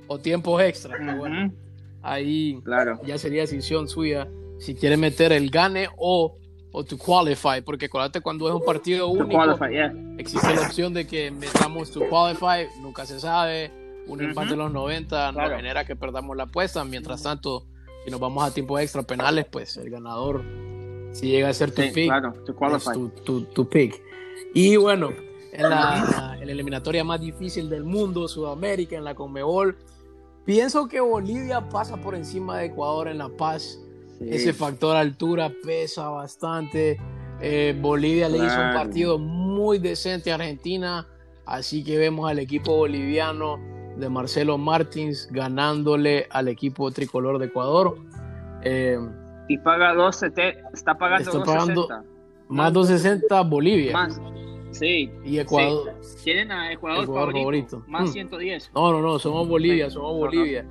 o 0.07 0.19
tiempos 0.19 0.62
extra. 0.62 0.97
que 0.97 1.12
bueno, 1.19 1.47
Ujú, 1.47 1.55
ahí 2.03 2.61
claro. 2.65 3.01
ya 3.05 3.19
sería 3.19 3.41
decisión 3.43 3.88
suya 3.88 4.29
si 4.59 4.77
quiere 4.77 4.97
meter 4.97 5.33
el 5.33 5.51
gane 5.51 5.88
o, 5.97 6.37
o 6.73 6.85
to 6.85 6.97
qualify. 6.99 7.61
Porque 7.65 7.87
acuérdate, 7.87 8.21
cuando 8.21 8.49
es 8.49 8.55
un 8.55 8.65
partido 8.65 9.09
único, 9.09 9.29
qualify, 9.29 9.71
yeah. 9.71 9.93
existe 10.19 10.55
la 10.55 10.63
opción 10.63 10.93
de 10.95 11.07
que 11.07 11.31
metamos 11.31 11.91
to 11.91 12.01
qualify, 12.09 12.67
nunca 12.81 13.07
se 13.07 13.21
sabe. 13.21 13.71
Un 14.07 14.19
Ujú. 14.19 14.29
empate 14.31 14.53
en 14.55 14.59
los 14.59 14.73
90 14.73 15.33
Claro. 15.33 15.49
nos 15.51 15.57
genera 15.59 15.85
que 15.85 15.95
perdamos 15.95 16.37
la 16.37 16.45
apuesta. 16.45 16.85
Mientras 16.85 17.23
tanto, 17.23 17.67
si 18.05 18.11
nos 18.11 18.19
vamos 18.19 18.43
a 18.43 18.53
tiempo 18.53 18.79
extra 18.79 19.03
penales, 19.05 19.47
pues 19.51 19.77
el 19.77 19.91
ganador, 19.91 20.43
si 21.13 21.29
llega 21.29 21.49
a 21.51 21.53
ser 21.55 21.73
tu 21.73 21.83
Sí, 21.83 21.91
pick, 21.95 22.07
claro, 22.07 22.33
to 22.45 22.77
es 22.77 22.85
tu, 22.85 23.09
tu- 23.25 23.45
tu 23.45 23.69
pick. 23.69 24.03
Y 24.55 24.77
bueno, 24.77 25.11
en 25.53 25.71
la, 25.71 26.37
en 26.41 26.47
la 26.47 26.53
eliminatoria 26.53 27.05
más 27.05 27.21
difícil 27.21 27.69
del 27.71 27.85
mundo, 27.85 28.27
Sudamérica, 28.27 28.97
en 28.97 29.05
la 29.05 29.15
Conmebol, 29.15 29.77
pienso 30.45 30.89
que 30.89 31.01
Bolivia 31.01 31.69
pasa 31.69 31.97
por 31.99 32.15
encima 32.15 32.59
de 32.59 32.67
Ecuador 32.67 33.07
en 33.09 33.19
La 33.19 33.29
Paz. 33.29 33.79
Sí. 34.23 34.29
Ese 34.31 34.53
factor 34.53 34.97
altura 34.97 35.51
pesa 35.65 36.09
bastante. 36.09 36.99
Eh, 37.41 37.77
Bolivia 37.81 38.29
le 38.29 38.37
hizo 38.37 38.47
un 38.47 38.51
Claro. 38.53 38.79
partido 38.79 39.19
muy 39.19 39.79
decente 39.79 40.31
a 40.31 40.37
Argentina, 40.37 41.07
así 41.45 41.83
que 41.83 41.99
vemos 41.99 42.31
al 42.31 42.39
equipo 42.39 42.77
boliviano 42.77 43.59
de 43.97 44.09
Marcelo 44.09 44.59
Martins 44.59 45.29
ganándole 45.33 46.27
al 46.31 46.49
equipo 46.49 46.91
tricolor 46.93 47.39
de 47.39 47.47
Ecuador. 47.47 47.99
Eh, 48.63 48.97
Y 49.49 49.59
paga 49.59 49.93
270, 49.95 50.69
está 50.73 50.97
pagando 50.97 51.25
Está 51.31 51.39
260. 51.39 52.05
más 52.49 52.73
260 52.73 53.41
Bolivia 53.43 53.93
Más. 53.93 54.21
Sí. 54.71 55.11
y 55.25 55.39
Ecuador. 55.39 55.95
Tienen 56.23 56.53
a 56.53 56.73
Ecuador, 56.73 57.05
Ecuador 57.05 57.33
favorito, 57.33 57.79
favorito. 57.81 57.85
Más 57.91 58.09
Mm. 58.09 58.13
110. 58.13 58.71
No, 58.75 58.93
no, 58.93 59.03
no, 59.03 59.19
somos 59.19 59.47
Bolivia, 59.49 59.87
Sí. 59.89 59.95
somos 59.95 60.13
No, 60.13 60.15
no. 60.15 60.21
Bolivia. 60.27 60.65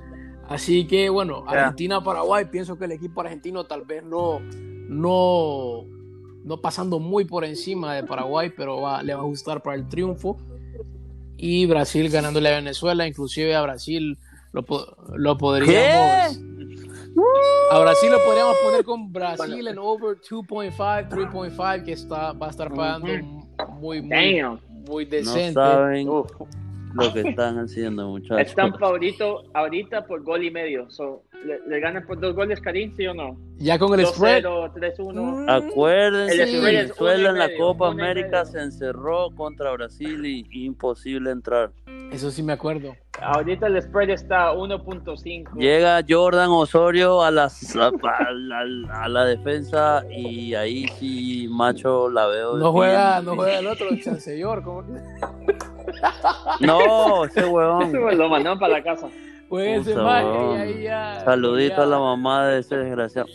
Así 0.54 0.86
que 0.86 1.08
bueno. 1.08 1.44
Argentina-Paraguay, 1.46 2.46
pienso 2.50 2.78
que 2.78 2.84
el 2.86 2.92
equipo 2.92 3.20
argentino 3.20 3.64
tal 3.64 3.82
vez 3.82 4.02
no, 4.04 4.40
no, 4.88 5.84
no 6.44 6.60
pasando 6.60 6.98
muy 6.98 7.24
por 7.24 7.44
encima 7.44 7.94
de 7.94 8.04
Paraguay, 8.04 8.52
pero 8.56 8.80
va- 8.80 9.02
le 9.02 9.14
va 9.14 9.20
a 9.20 9.22
ajustar 9.24 9.62
para 9.62 9.76
el 9.76 9.88
triunfo. 9.88 10.36
Y 11.36 11.66
Brasil 11.66 12.08
ganándole 12.08 12.48
a 12.50 12.56
Venezuela, 12.56 13.06
inclusive 13.06 13.54
a 13.56 13.62
Brasil 13.62 14.18
lo, 14.52 14.64
lo 15.16 15.38
podríamos... 15.38 16.38
A 17.70 17.78
Brasil 17.80 18.10
lo 18.10 18.24
podríamos 18.24 18.56
poner 18.64 18.84
con 18.84 19.12
Brasil 19.12 19.66
en 19.68 19.78
over 19.78 20.16
2.5, 20.18 21.08
3.5, 21.10 21.84
que 21.84 21.92
está, 21.92 22.32
va 22.32 22.46
a 22.46 22.50
estar 22.50 22.72
pagando 22.72 23.06
muy, 23.80 24.00
muy, 24.00 24.10
muy 24.88 25.04
No 25.04 25.10
decente. 25.10 25.60
Uf. 26.08 26.30
Lo 26.94 27.12
que 27.12 27.20
están 27.28 27.58
haciendo, 27.58 28.08
muchachos. 28.08 28.40
Están 28.40 28.78
favorito 28.78 29.42
ahorita 29.54 30.06
por 30.06 30.22
gol 30.22 30.44
y 30.44 30.50
medio. 30.50 30.90
So, 30.90 31.22
¿le, 31.44 31.60
le 31.66 31.80
ganan 31.80 32.06
por 32.06 32.18
dos 32.20 32.34
goles, 32.34 32.60
Karim, 32.60 32.92
sí 32.96 33.06
o 33.06 33.14
no? 33.14 33.36
Ya 33.58 33.78
con 33.78 33.98
el 33.98 34.06
spread. 34.06 34.44
2-0, 34.44 34.72
3-1. 34.96 35.14
Mm, 35.14 35.48
Acuérdense 35.48 36.42
es 36.42 36.62
Venezuela 36.62 37.30
en 37.30 37.38
la 37.38 37.46
medio, 37.46 37.58
Copa 37.58 37.88
América 37.88 38.44
se 38.44 38.60
encerró 38.60 39.30
contra 39.34 39.72
Brasil 39.72 40.24
y 40.26 40.46
imposible 40.64 41.30
entrar. 41.30 41.70
Eso 42.12 42.30
sí 42.30 42.42
me 42.42 42.52
acuerdo. 42.52 42.94
Ahorita 43.22 43.68
el 43.68 43.80
spread 43.80 44.10
está 44.10 44.52
1.5. 44.52 45.54
Llega 45.58 46.02
Jordan 46.06 46.50
Osorio 46.50 47.22
a, 47.22 47.30
las, 47.30 47.74
a, 47.76 47.86
a 47.88 48.32
la, 48.32 48.60
a 49.02 49.08
la 49.08 49.24
defensa 49.24 50.04
y 50.10 50.54
ahí 50.54 50.86
sí, 50.98 51.46
macho, 51.48 52.10
la 52.10 52.26
veo. 52.26 52.52
No 52.52 52.58
bien 52.58 52.72
juega, 52.72 53.22
no 53.22 53.34
juega 53.36 53.58
el 53.60 53.66
otro, 53.66 53.88
el 53.88 54.02
Chancellor. 54.02 54.62
¿cómo 54.62 54.82
que? 54.86 54.92
No, 56.60 57.24
ese 57.24 57.44
huevón. 57.44 57.92
Lo 58.18 58.28
mandaron 58.28 58.58
para 58.58 58.74
la 58.74 58.82
casa. 58.82 59.08
Ese 59.50 59.94
huevón. 59.94 60.56
ahí 60.60 60.82
ya. 60.84 61.22
Saludito 61.24 61.76
ya. 61.76 61.82
a 61.82 61.86
la 61.86 61.98
mamá 61.98 62.46
de 62.48 62.60
ese 62.60 62.76
desgraciado. 62.76 63.28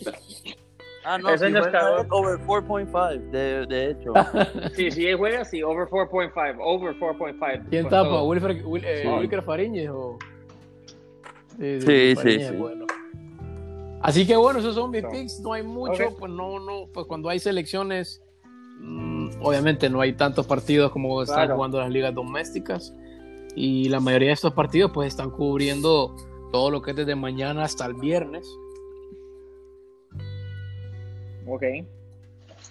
Ah, 1.10 1.18
no, 1.18 1.30
Ese 1.30 1.50
no 1.50 1.62
over 1.62 2.38
4.5, 2.40 3.32
de, 3.32 3.66
de 3.66 3.92
hecho. 3.92 4.12
Sí, 4.76 4.92
sí, 4.92 5.08
él 5.08 5.16
juega, 5.16 5.46
sí, 5.46 5.64
over 5.64 5.88
4.5. 5.88 6.58
Over 6.60 7.00
4.5. 7.00 7.70
¿Quién 7.70 7.86
tapa? 7.88 8.10
todo. 8.10 8.26
¿Wilfred, 8.26 8.66
Wil- 8.66 8.84
eh, 8.84 9.04
Sí. 9.04 9.08
Wilker 9.08 9.42
Fariñez 9.42 9.90
o.? 9.90 10.18
Sí, 11.58 11.80
sí, 11.82 12.16
sí. 12.18 12.56
bueno. 12.58 12.86
Así 14.02 14.28
que 14.28 14.36
bueno, 14.36 14.60
esos 14.60 14.76
son 14.76 14.92
mis 14.92 15.02
So, 15.02 15.10
picks. 15.10 15.40
No 15.40 15.54
hay 15.54 15.64
mucho, 15.64 16.16
pues 16.20 16.32
no, 16.32 16.60
no, 16.60 16.88
pues 16.94 17.06
cuando 17.08 17.30
hay 17.30 17.40
selecciones, 17.40 18.22
obviamente 19.42 19.90
no 19.90 20.02
hay 20.02 20.14
tantos 20.14 20.46
partidos 20.48 20.92
como 20.92 21.22
están 21.22 21.36
Claro. 21.38 21.56
jugando 21.56 21.80
las 21.80 21.90
ligas 21.90 22.14
domésticas. 22.14 22.94
Y 23.56 23.90
la 23.90 24.00
mayoría 24.00 24.28
de 24.30 24.34
estos 24.36 24.54
partidos, 24.54 24.92
pues 24.94 25.08
están 25.08 25.32
cubriendo 25.32 26.16
todo 26.52 26.70
lo 26.70 26.82
que 26.82 26.92
es 26.92 26.98
desde 26.98 27.16
mañana 27.16 27.64
hasta 27.64 27.86
el 27.88 27.96
viernes. 27.96 28.48
Ok. 31.48 31.64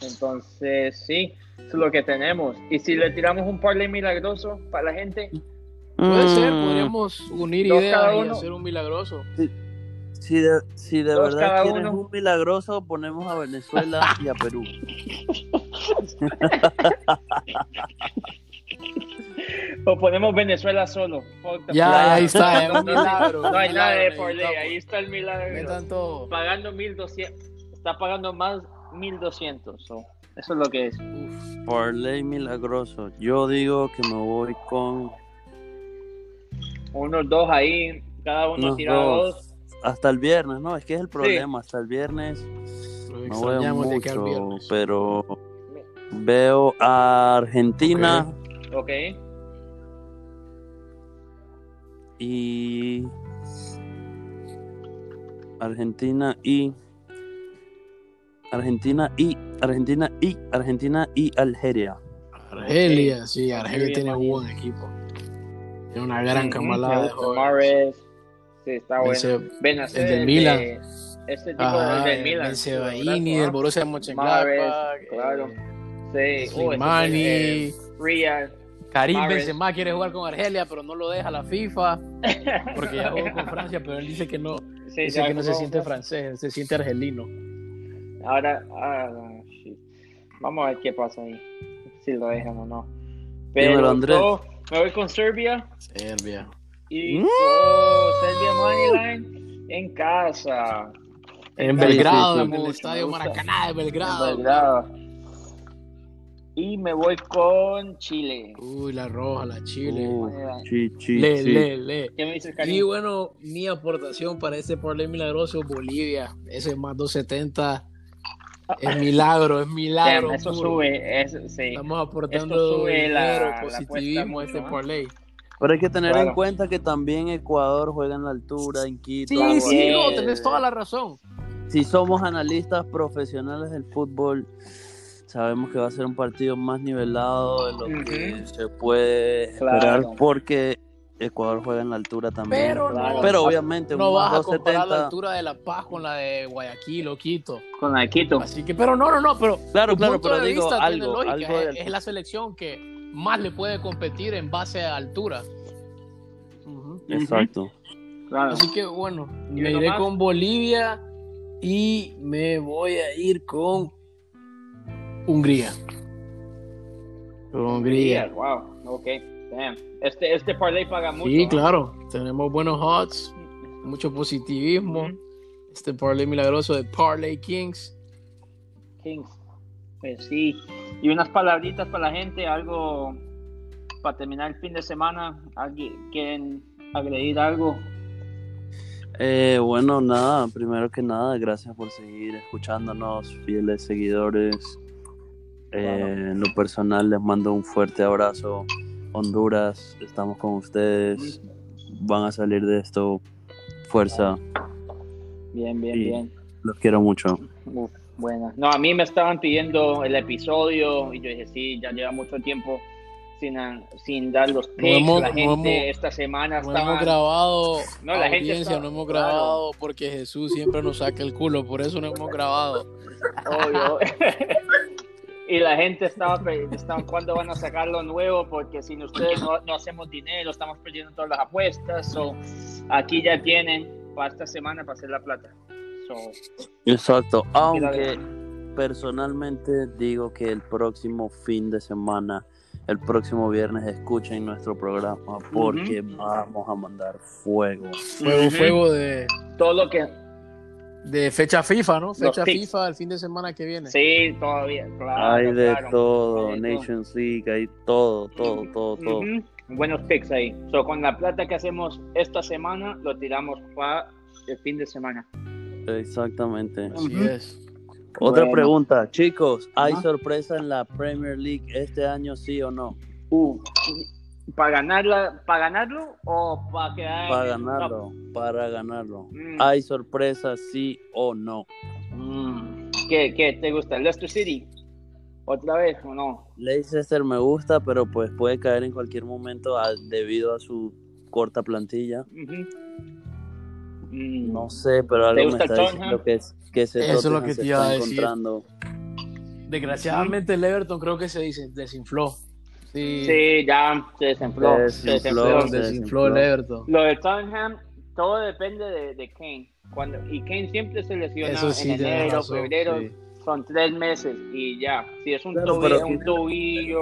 Entonces, 0.02 1.04
sí, 1.06 1.32
eso 1.58 1.66
es 1.68 1.74
lo 1.74 1.90
que 1.90 2.02
tenemos. 2.02 2.56
Y 2.70 2.78
si 2.78 2.94
le 2.94 3.10
tiramos 3.10 3.46
un 3.48 3.60
parlay 3.60 3.88
milagroso 3.88 4.58
para 4.70 4.92
la 4.92 4.94
gente, 4.94 5.30
Puede 5.96 6.28
ser, 6.28 6.52
Mm, 6.52 6.64
podríamos 6.66 7.20
unir 7.30 7.68
Dos 7.68 7.80
ideas 7.80 8.14
y 8.26 8.28
hacer 8.28 8.52
un 8.52 8.62
milagroso. 8.62 9.22
Si 10.26 10.40
de, 10.40 10.60
si 10.74 11.02
de 11.04 11.14
verdad 11.14 11.38
cada 11.40 11.62
quieres 11.62 11.82
uno. 11.82 11.92
un 12.00 12.10
milagroso, 12.10 12.84
ponemos 12.84 13.26
a 13.28 13.36
Venezuela 13.38 14.00
y 14.20 14.26
a 14.26 14.34
Perú. 14.34 14.64
o 19.84 19.96
ponemos 19.98 20.34
Venezuela 20.34 20.86
solo. 20.86 21.22
Ya, 21.72 22.14
ahí 22.14 22.24
está, 22.24 22.64
es 22.64 22.70
un 22.70 22.74
No, 22.76 22.82
milagro. 22.84 23.42
No 23.42 23.56
hay 23.56 23.72
nada 23.72 23.90
de 23.92 24.10
parlay, 24.12 24.36
necesitamos. 24.36 24.58
ahí 24.62 24.76
está 24.76 24.98
el 24.98 25.08
milagro. 25.10 26.28
Pagando 26.28 26.72
1200, 26.72 27.40
está 27.72 27.96
pagando 27.98 28.32
más 28.32 28.62
1200. 28.92 29.84
so, 29.84 30.04
eso 30.36 30.52
es 30.52 30.58
lo 30.58 30.64
que 30.70 30.86
es. 30.88 30.98
Uf. 30.98 31.66
Parlay 31.66 32.22
milagroso. 32.24 33.10
Yo 33.18 33.46
digo 33.48 33.90
que 33.96 34.02
me 34.08 34.14
voy 34.14 34.54
con 34.68 35.10
Unos 36.92 37.28
dos 37.28 37.48
ahí, 37.50 38.02
cada 38.24 38.48
uno 38.50 38.74
tira 38.74 38.94
dos. 38.94 39.34
dos. 39.36 39.55
Hasta 39.82 40.10
el 40.10 40.18
viernes, 40.18 40.60
¿no? 40.60 40.76
Es 40.76 40.84
que 40.84 40.94
es 40.94 41.00
el 41.00 41.08
problema. 41.08 41.60
Hasta 41.60 41.78
el 41.78 41.86
viernes 41.86 42.44
no 43.28 43.46
veo 43.46 43.74
mucho, 43.74 44.24
viernes. 44.24 44.66
pero 44.68 45.24
veo 46.12 46.74
a 46.80 47.38
Argentina 47.38 48.26
Ok. 48.74 48.90
y 52.18 53.06
Argentina 55.60 56.36
y 56.42 56.72
Argentina 58.52 59.12
y 59.16 59.36
Argentina 59.60 60.10
y 60.20 60.36
Argentina 60.52 61.08
y 61.14 61.30
Algeria. 61.38 61.96
Argelia, 62.50 63.26
sí, 63.26 63.50
Argelia 63.52 63.86
Argelia, 63.86 63.94
tiene 63.94 64.16
un 64.16 64.28
buen 64.28 64.48
equipo. 64.48 64.88
Tiene 65.92 66.06
una 66.06 66.22
gran 66.22 66.50
camalada 66.50 67.04
de 67.04 67.08
jóvenes. 67.10 68.05
Sí, 68.66 68.72
está 68.72 69.00
bueno. 69.00 69.48
Benacer, 69.62 70.02
el 70.02 70.08
del 70.10 70.18
el 70.20 70.26
Milan. 70.26 70.58
de- 70.58 70.80
Este 71.28 71.50
tipo 71.52 71.62
Ajá, 71.62 72.04
del 72.04 72.22
Milan. 72.22 72.52
¿verdad? 72.52 73.14
del 73.42 73.50
Borussia 73.50 73.84
Mönchengladbach, 73.86 75.08
claro. 75.08 75.48
eh, 76.14 76.46
Sí. 76.48 76.52
Oh, 76.54 76.68
Slimani, 76.70 77.24
es, 77.24 77.74
eh, 77.74 77.74
Riyad. 77.98 78.50
Karim 78.92 79.16
Mahrez. 79.18 79.36
Benzema 79.38 79.72
quiere 79.72 79.92
jugar 79.92 80.12
con 80.12 80.26
Argelia, 80.28 80.66
pero 80.66 80.82
no 80.82 80.94
lo 80.94 81.08
deja 81.10 81.30
la 81.30 81.42
FIFA, 81.44 81.98
porque 82.76 82.96
ya 82.96 83.10
jugó 83.10 83.32
con 83.32 83.46
Francia, 83.48 83.80
pero 83.80 83.98
él 83.98 84.06
dice 84.06 84.26
que 84.28 84.38
no, 84.38 84.56
Sí, 84.88 85.02
dice 85.02 85.22
que 85.24 85.34
no 85.34 85.42
se 85.42 85.54
siente 85.54 85.82
francés, 85.82 86.24
él 86.24 86.38
se 86.38 86.50
siente 86.50 86.74
argelino. 86.76 87.24
Ahora, 88.24 88.64
ah, 88.76 89.08
vamos 90.40 90.64
a 90.64 90.68
ver 90.70 90.78
qué 90.82 90.92
pasa 90.92 91.20
ahí. 91.22 91.40
Si 92.00 92.12
lo 92.12 92.28
dejan 92.28 92.56
o 92.58 92.66
no. 92.66 92.86
Dímelo, 93.54 93.76
Pero 93.76 93.88
Andrés. 93.90 94.16
yo 94.18 94.40
me 94.72 94.78
voy 94.80 94.90
con 94.92 95.08
Serbia 95.08 95.66
Serbia. 95.78 96.48
Y 96.88 97.22
oh, 97.22 98.10
Serbia 98.20 98.52
Moneyline 98.54 99.66
en 99.70 99.94
casa. 99.94 100.90
En 101.56 101.78
Sí, 101.78 101.86
Belgrado, 101.86 102.34
sí, 102.34 102.40
sí. 102.40 102.54
en 102.54 102.60
el 102.60 102.66
estadio. 102.70 103.08
Maracaná 103.08 103.64
de 103.64 103.70
En 103.70 103.76
Belgrado. 103.76 104.36
Belgrado. 104.36 104.88
Y 106.58 106.78
me 106.78 106.94
voy 106.94 107.16
con 107.16 107.98
Chile. 107.98 108.54
Uy, 108.58 108.92
la 108.94 109.08
roja, 109.08 109.44
la 109.44 109.62
Chile. 109.64 110.08
Uh, 110.08 110.30
chi, 110.64 110.90
chi, 110.96 111.18
le, 111.18 111.42
chi. 111.42 111.50
le, 111.50 111.76
le. 111.76 112.08
¿Qué 112.16 112.24
me 112.24 112.32
dices, 112.34 112.54
Y 112.66 112.80
bueno, 112.80 113.32
mi 113.40 113.66
aportación 113.66 114.38
para 114.38 114.56
este 114.56 114.76
parlay 114.78 115.06
milagroso, 115.06 115.60
Bolivia, 115.68 116.34
ese 116.46 116.74
más 116.74 116.96
270, 116.96 117.84
es 118.80 118.96
milagro, 118.98 119.60
es 119.60 119.68
milagro. 119.68 120.28
Damn, 120.28 120.36
eso 120.36 120.50
puro. 120.54 120.70
sube, 120.70 121.20
eso, 121.22 121.38
sí. 121.46 121.62
Estamos 121.68 122.08
aportando 122.08 122.54
Esto 122.54 122.78
sube 122.80 123.08
la- 123.08 123.32
dinero, 123.34 123.50
la 123.50 123.60
positivismo 123.60 124.40
a 124.40 124.44
este 124.44 124.58
¿eh? 124.58 124.64
parlay. 124.70 125.08
Pero 125.58 125.72
hay 125.72 125.78
que 125.78 125.88
tener 125.90 126.12
Claro. 126.12 126.28
en 126.28 126.34
cuenta 126.34 126.68
que 126.68 126.78
también 126.78 127.28
Ecuador 127.28 127.92
juega 127.92 128.14
en 128.16 128.24
la 128.24 128.30
altura, 128.30 128.84
en 128.86 128.98
Quito. 128.98 129.34
Sí, 129.34 129.60
sí, 129.60 129.90
no, 129.90 130.14
tenés 130.14 130.42
toda 130.42 130.60
la 130.60 130.70
razón. 130.70 131.16
Si 131.68 131.82
somos 131.84 132.22
analistas 132.22 132.84
profesionales 132.86 133.70
del 133.70 133.84
fútbol, 133.84 134.46
sabemos 135.26 135.70
que 135.70 135.78
va 135.78 135.86
a 135.86 135.90
ser 135.90 136.06
un 136.06 136.14
partido 136.14 136.56
más 136.56 136.80
nivelado 136.80 137.66
de 137.66 137.72
lo 137.72 138.04
que 138.04 138.34
Ujú. 138.34 138.46
se 138.46 138.68
puede 138.68 139.56
Claro. 139.58 139.76
esperar 139.76 140.16
porque 140.16 140.78
Ecuador 141.18 141.62
juega 141.64 141.80
en 141.80 141.88
la 141.90 141.96
altura 141.96 142.30
también. 142.30 142.62
Pero 142.68 142.90
Claro. 142.90 143.14
no, 143.16 143.20
Pero 143.22 143.42
obviamente 143.44 143.96
no 143.96 144.10
un 144.10 144.14
vas 144.16 144.34
a 144.34 144.42
comparar 144.42 144.86
la 144.86 144.96
270. 144.96 145.04
altura 145.06 145.32
de 145.32 145.42
La 145.42 145.54
Paz 145.54 145.86
con 145.86 146.02
la 146.02 146.14
de 146.16 146.46
Guayaquil 146.46 147.08
o 147.08 147.16
Quito. 147.16 147.60
Con 147.80 147.92
la 147.94 148.00
de 148.00 148.10
Quito. 148.10 148.38
Así 148.38 148.62
que, 148.62 148.74
pero 148.74 148.94
no, 148.96 149.10
no, 149.10 149.20
no, 149.22 149.38
pero 149.38 149.58
Claro, 149.72 149.96
claro, 149.96 150.20
pero 150.20 150.38
de 150.38 150.46
digo 150.48 150.70
algo, 150.72 151.20
algo 151.22 151.32
es, 151.58 151.66
del- 151.66 151.76
es 151.78 151.90
la 151.90 152.00
selección 152.02 152.54
que 152.54 152.95
más 153.16 153.40
le 153.40 153.50
puede 153.50 153.80
competir 153.80 154.34
en 154.34 154.50
base 154.50 154.82
a 154.82 154.96
altura. 154.96 155.42
Exacto. 157.08 157.72
Claro. 158.28 158.52
Así 158.52 158.70
que 158.72 158.84
bueno, 158.84 159.26
¿Y 159.50 159.60
me 159.60 159.70
iré 159.70 159.88
más? 159.88 159.98
con 159.98 160.18
Bolivia 160.18 161.00
y 161.62 162.14
me 162.20 162.58
voy 162.58 162.92
a 162.96 163.14
ir 163.16 163.44
con 163.46 163.90
Hungría. 165.26 165.72
Hungría. 167.52 168.28
Wow, 168.28 168.82
ok. 168.84 169.06
Damn. 169.50 169.76
Este, 170.02 170.34
este 170.34 170.54
parlay 170.54 170.84
paga 170.86 171.12
mucho. 171.12 171.30
Sí, 171.30 171.44
¿no? 171.44 171.48
claro. 171.48 171.94
Tenemos 172.10 172.52
buenos 172.52 172.78
odds, 172.82 173.34
mucho 173.84 174.12
positivismo. 174.12 175.08
Este 175.72 175.94
parlay 175.94 176.26
milagroso 176.26 176.74
de 176.74 176.84
Parlay 176.84 177.38
Kings. 177.38 177.96
Kings. 179.02 179.30
Pues 180.00 180.24
sí. 180.26 180.54
Y 181.02 181.08
unas 181.10 181.28
palabritas 181.28 181.86
para 181.88 182.10
la 182.10 182.16
gente, 182.16 182.46
algo 182.46 183.14
para 184.02 184.16
terminar 184.16 184.52
el 184.52 184.56
fin 184.56 184.72
de 184.72 184.82
semana. 184.82 185.38
¿Alguien 185.54 185.94
quieren 186.10 186.62
agredir 186.94 187.38
algo? 187.38 187.76
Eh, 189.18 189.58
bueno, 189.62 190.00
nada, 190.00 190.46
primero 190.48 190.90
que 190.90 191.02
nada, 191.02 191.38
gracias 191.38 191.74
por 191.74 191.90
seguir 191.90 192.34
escuchándonos, 192.34 193.34
fieles 193.46 193.82
seguidores. 193.82 194.78
Eh, 195.72 196.30
en 196.32 196.40
lo 196.40 196.46
personal 196.54 197.08
les 197.10 197.20
mando 197.20 197.52
un 197.52 197.64
fuerte 197.64 198.02
abrazo. 198.02 198.64
Honduras, 199.12 199.96
estamos 200.00 200.36
con 200.38 200.54
ustedes. 200.54 201.40
Van 202.00 202.24
a 202.24 202.32
salir 202.32 202.64
de 202.66 202.78
esto. 202.80 203.20
Fuerza, 203.88 204.36
Bien, 205.54 205.80
bien, 205.80 205.94
bien. 205.94 206.32
los 206.62 206.76
quiero 206.78 207.00
mucho. 207.00 207.38
Uf, 207.64 207.90
buena. 208.16 208.52
No, 208.56 208.70
a 208.70 208.78
mí 208.78 208.94
me 208.94 209.02
estaban 209.02 209.38
pidiendo 209.40 210.04
el 210.04 210.14
episodio 210.16 211.12
y 211.12 211.20
yo 211.20 211.28
dije, 211.30 211.46
sí, 211.46 211.80
ya 211.80 211.90
lleva 211.92 212.12
mucho 212.12 212.36
tiempo 212.38 212.80
sin, 213.40 213.56
sin 214.04 214.32
dar 214.32 214.48
los 214.50 214.66
picks. 214.68 214.96
hemos- 214.98 215.20
la 215.20 215.28
no 215.28 215.34
gente 215.34 215.76
hemos- 215.86 215.96
esta 215.96 216.10
semana 216.10 216.62
No 216.62 216.76
hemos 216.76 217.00
grabado 217.00 217.78
No, 218.02 218.14
la 218.14 218.22
gente 218.28 218.38
audiencia, 218.50 218.62
está- 218.76 218.80
no 218.80 218.88
hemos 218.88 219.06
claro. 219.06 219.26
grabado 219.26 219.70
porque 219.78 220.10
Jesús 220.10 220.52
siempre 220.52 220.82
nos 220.82 220.98
saca 220.98 221.22
el 221.22 221.34
culo, 221.34 221.64
por 221.64 221.80
eso 221.82 222.00
no 222.00 222.06
hemos 222.14 222.30
grabado. 222.30 222.86
Obvio. 223.46 223.98
y 225.48 225.58
la 225.58 225.76
gente 225.76 226.06
estaba, 226.06 226.40
estaba 226.72 227.04
cuándo 227.04 227.34
van 227.36 227.50
a 227.50 227.54
sacar 227.54 227.86
lo 227.88 228.02
nuevo 228.02 228.46
porque 228.48 228.82
sin 228.82 229.02
ustedes 229.02 229.40
no, 229.40 229.60
no 229.60 229.74
hacemos 229.74 230.08
dinero, 230.10 230.50
estamos 230.50 230.78
perdiendo 230.78 231.12
todas 231.12 231.30
las 231.30 231.38
apuestas. 231.40 232.10
So, 232.12 232.34
aquí 232.88 233.22
ya 233.22 233.40
tienen 233.42 233.88
para 234.14 234.28
esta 234.32 234.46
semana 234.46 234.82
para 234.82 234.94
hacer 234.94 235.10
la 235.10 235.20
plata. 235.20 235.50
Exacto, 236.84 237.44
aunque 237.52 238.18
personalmente 238.76 239.86
digo 239.98 240.32
que 240.32 240.50
el 240.50 240.60
próximo 240.60 241.28
fin 241.28 241.70
de 241.70 241.80
semana, 241.80 242.44
el 242.86 242.98
próximo 242.98 243.48
viernes, 243.48 243.84
escuchen 243.84 244.46
nuestro 244.46 244.76
programa 244.76 245.38
porque 245.52 246.02
vamos 246.02 246.68
a 246.68 246.74
mandar 246.74 247.18
fuego. 247.18 247.90
Fuego, 248.18 248.50
fuego 248.50 248.92
de, 248.92 249.26
todo 249.56 249.72
lo 249.72 249.90
que 249.90 250.06
de 251.06 251.30
fecha 251.30 251.62
FIFA, 251.62 252.00
¿no? 252.00 252.14
Fecha. 252.14 252.44
FIFA 252.44 252.88
el 252.88 252.94
fin 252.94 253.08
de 253.08 253.18
semana 253.18 253.52
que 253.52 253.64
viene. 253.64 253.90
sí, 253.90 254.36
todavía, 254.40 254.88
claro. 254.98 255.34
hay 255.34 255.52
de 255.52 255.70
claro. 255.70 255.88
todo, 255.90 256.48
Hay 256.48 256.60
de 256.60 256.68
todo. 256.68 256.78
Nations 256.78 257.14
League, 257.14 257.44
hay 257.50 257.68
todo, 257.86 258.28
todo, 258.28 258.64
todo, 258.72 258.96
todo. 258.96 259.20
Buenos 259.68 260.00
picks 260.02 260.30
ahí. 260.30 260.54
So, 260.70 260.84
con 260.84 261.02
la 261.02 261.16
plata 261.16 261.46
que 261.46 261.54
hacemos 261.54 262.00
esta 262.14 262.42
semana, 262.42 262.98
lo 263.02 263.16
tiramos 263.16 263.60
para 263.74 264.08
el 264.48 264.58
fin 264.58 264.78
de 264.78 264.86
semana. 264.86 265.26
Exactamente. 265.86 266.90
Así 266.94 267.14
es. 267.24 267.60
Otra 268.18 268.44
Bueno. 268.44 268.52
pregunta, 268.52 269.10
chicos, 269.10 269.68
¿hay 269.74 269.92
sorpresa 269.96 270.56
en 270.56 270.68
la 270.70 270.84
Premier 270.86 271.36
League 271.38 271.66
este 271.74 272.06
año, 272.06 272.34
sí 272.34 272.62
o 272.62 272.70
no? 272.70 272.96
Uh, 273.30 273.58
¿Para 274.54 274.70
ganarla, 274.70 275.42
para 275.44 275.58
ganarlo 275.68 276.16
o 276.24 276.66
para 276.72 276.94
quedar 276.94 277.28
Para 277.28 277.42
el 277.44 277.50
ganarlo, 277.50 278.12
para 278.32 278.68
ganarlo. 278.68 279.28
Mm. 279.32 279.56
¿Hay 279.60 279.82
sorpresas, 279.82 280.58
sí 280.72 280.98
o 281.12 281.34
no? 281.34 281.66
Mm. 282.12 282.90
¿Qué, 283.10 283.34
¿Qué 283.34 283.58
te 283.60 283.70
gusta? 283.72 283.98
¿Leicester 283.98 284.30
City? 284.30 284.66
¿Otra 285.44 285.74
vez 285.76 285.96
o 286.04 286.14
no? 286.14 286.48
Leicester 286.56 287.22
me 287.22 287.38
gusta, 287.38 287.80
pero 287.80 288.06
pues 288.10 288.30
puede 288.38 288.58
caer 288.58 288.82
en 288.84 288.92
cualquier 288.92 289.24
momento 289.24 289.76
a- 289.78 289.94
debido 290.08 290.54
a 290.54 290.58
su 290.58 290.94
corta 291.30 291.62
plantilla. 291.62 292.24
No 294.18 294.70
sé, 294.70 295.04
pero 295.04 295.26
algo 295.26 295.50
me 295.56 295.64
está 295.64 295.74
diciendo 295.74 296.22
que, 296.22 296.34
es- 296.34 296.54
que 296.72 296.82
ese 296.82 297.00
Eso 297.04 297.18
es 297.18 297.24
lo 297.26 297.42
que 297.42 297.54
te 297.54 297.66
iba 297.66 297.86
a 297.86 297.90
decir. 297.92 298.22
Desgraciadamente 299.68 300.54
el 300.54 300.64
Everton 300.64 300.98
creo 301.00 301.18
que 301.18 301.28
se 301.28 301.40
dice- 301.40 301.68
desinfló. 301.72 302.30
Sí, 302.92 303.24
Sí, 303.26 303.66
ya 303.66 304.06
se 304.18 304.26
desinfló. 304.26 304.76
Se 304.88 304.90
se 304.90 305.10
desinfló, 305.10 305.44
desinfló. 305.44 305.68
se 305.68 305.76
desinfló 305.78 306.26
el 306.28 306.36
Everton. 306.36 306.84
Lo 306.86 307.02
de 307.02 307.16
Tottenham, 307.16 307.76
todo 308.14 308.38
depende 308.38 308.84
de, 308.84 309.14
de 309.14 309.28
Kane. 309.32 309.72
Cuando, 309.92 310.18
y 310.32 310.40
Kane 310.40 310.70
siempre 310.70 311.04
se 311.04 311.16
lesiona 311.16 311.52
Eso 311.52 311.72
sí, 311.72 311.90
en 311.90 312.00
enero, 312.00 312.36
razón, 312.36 312.62
febrero. 312.62 312.98
sí. 313.00 313.10
Son 313.44 313.64
tres 313.64 313.92
meses 313.92 314.34
y 314.52 314.80
ya. 314.80 315.04
Si 315.24 315.32
es 315.34 315.44
un 315.44 315.52
Claro, 315.54 315.74
tobillo, 315.74 315.88
pero 315.88 316.00
un 316.06 316.08
tiene- 316.18 316.24
tobillo. 316.24 317.00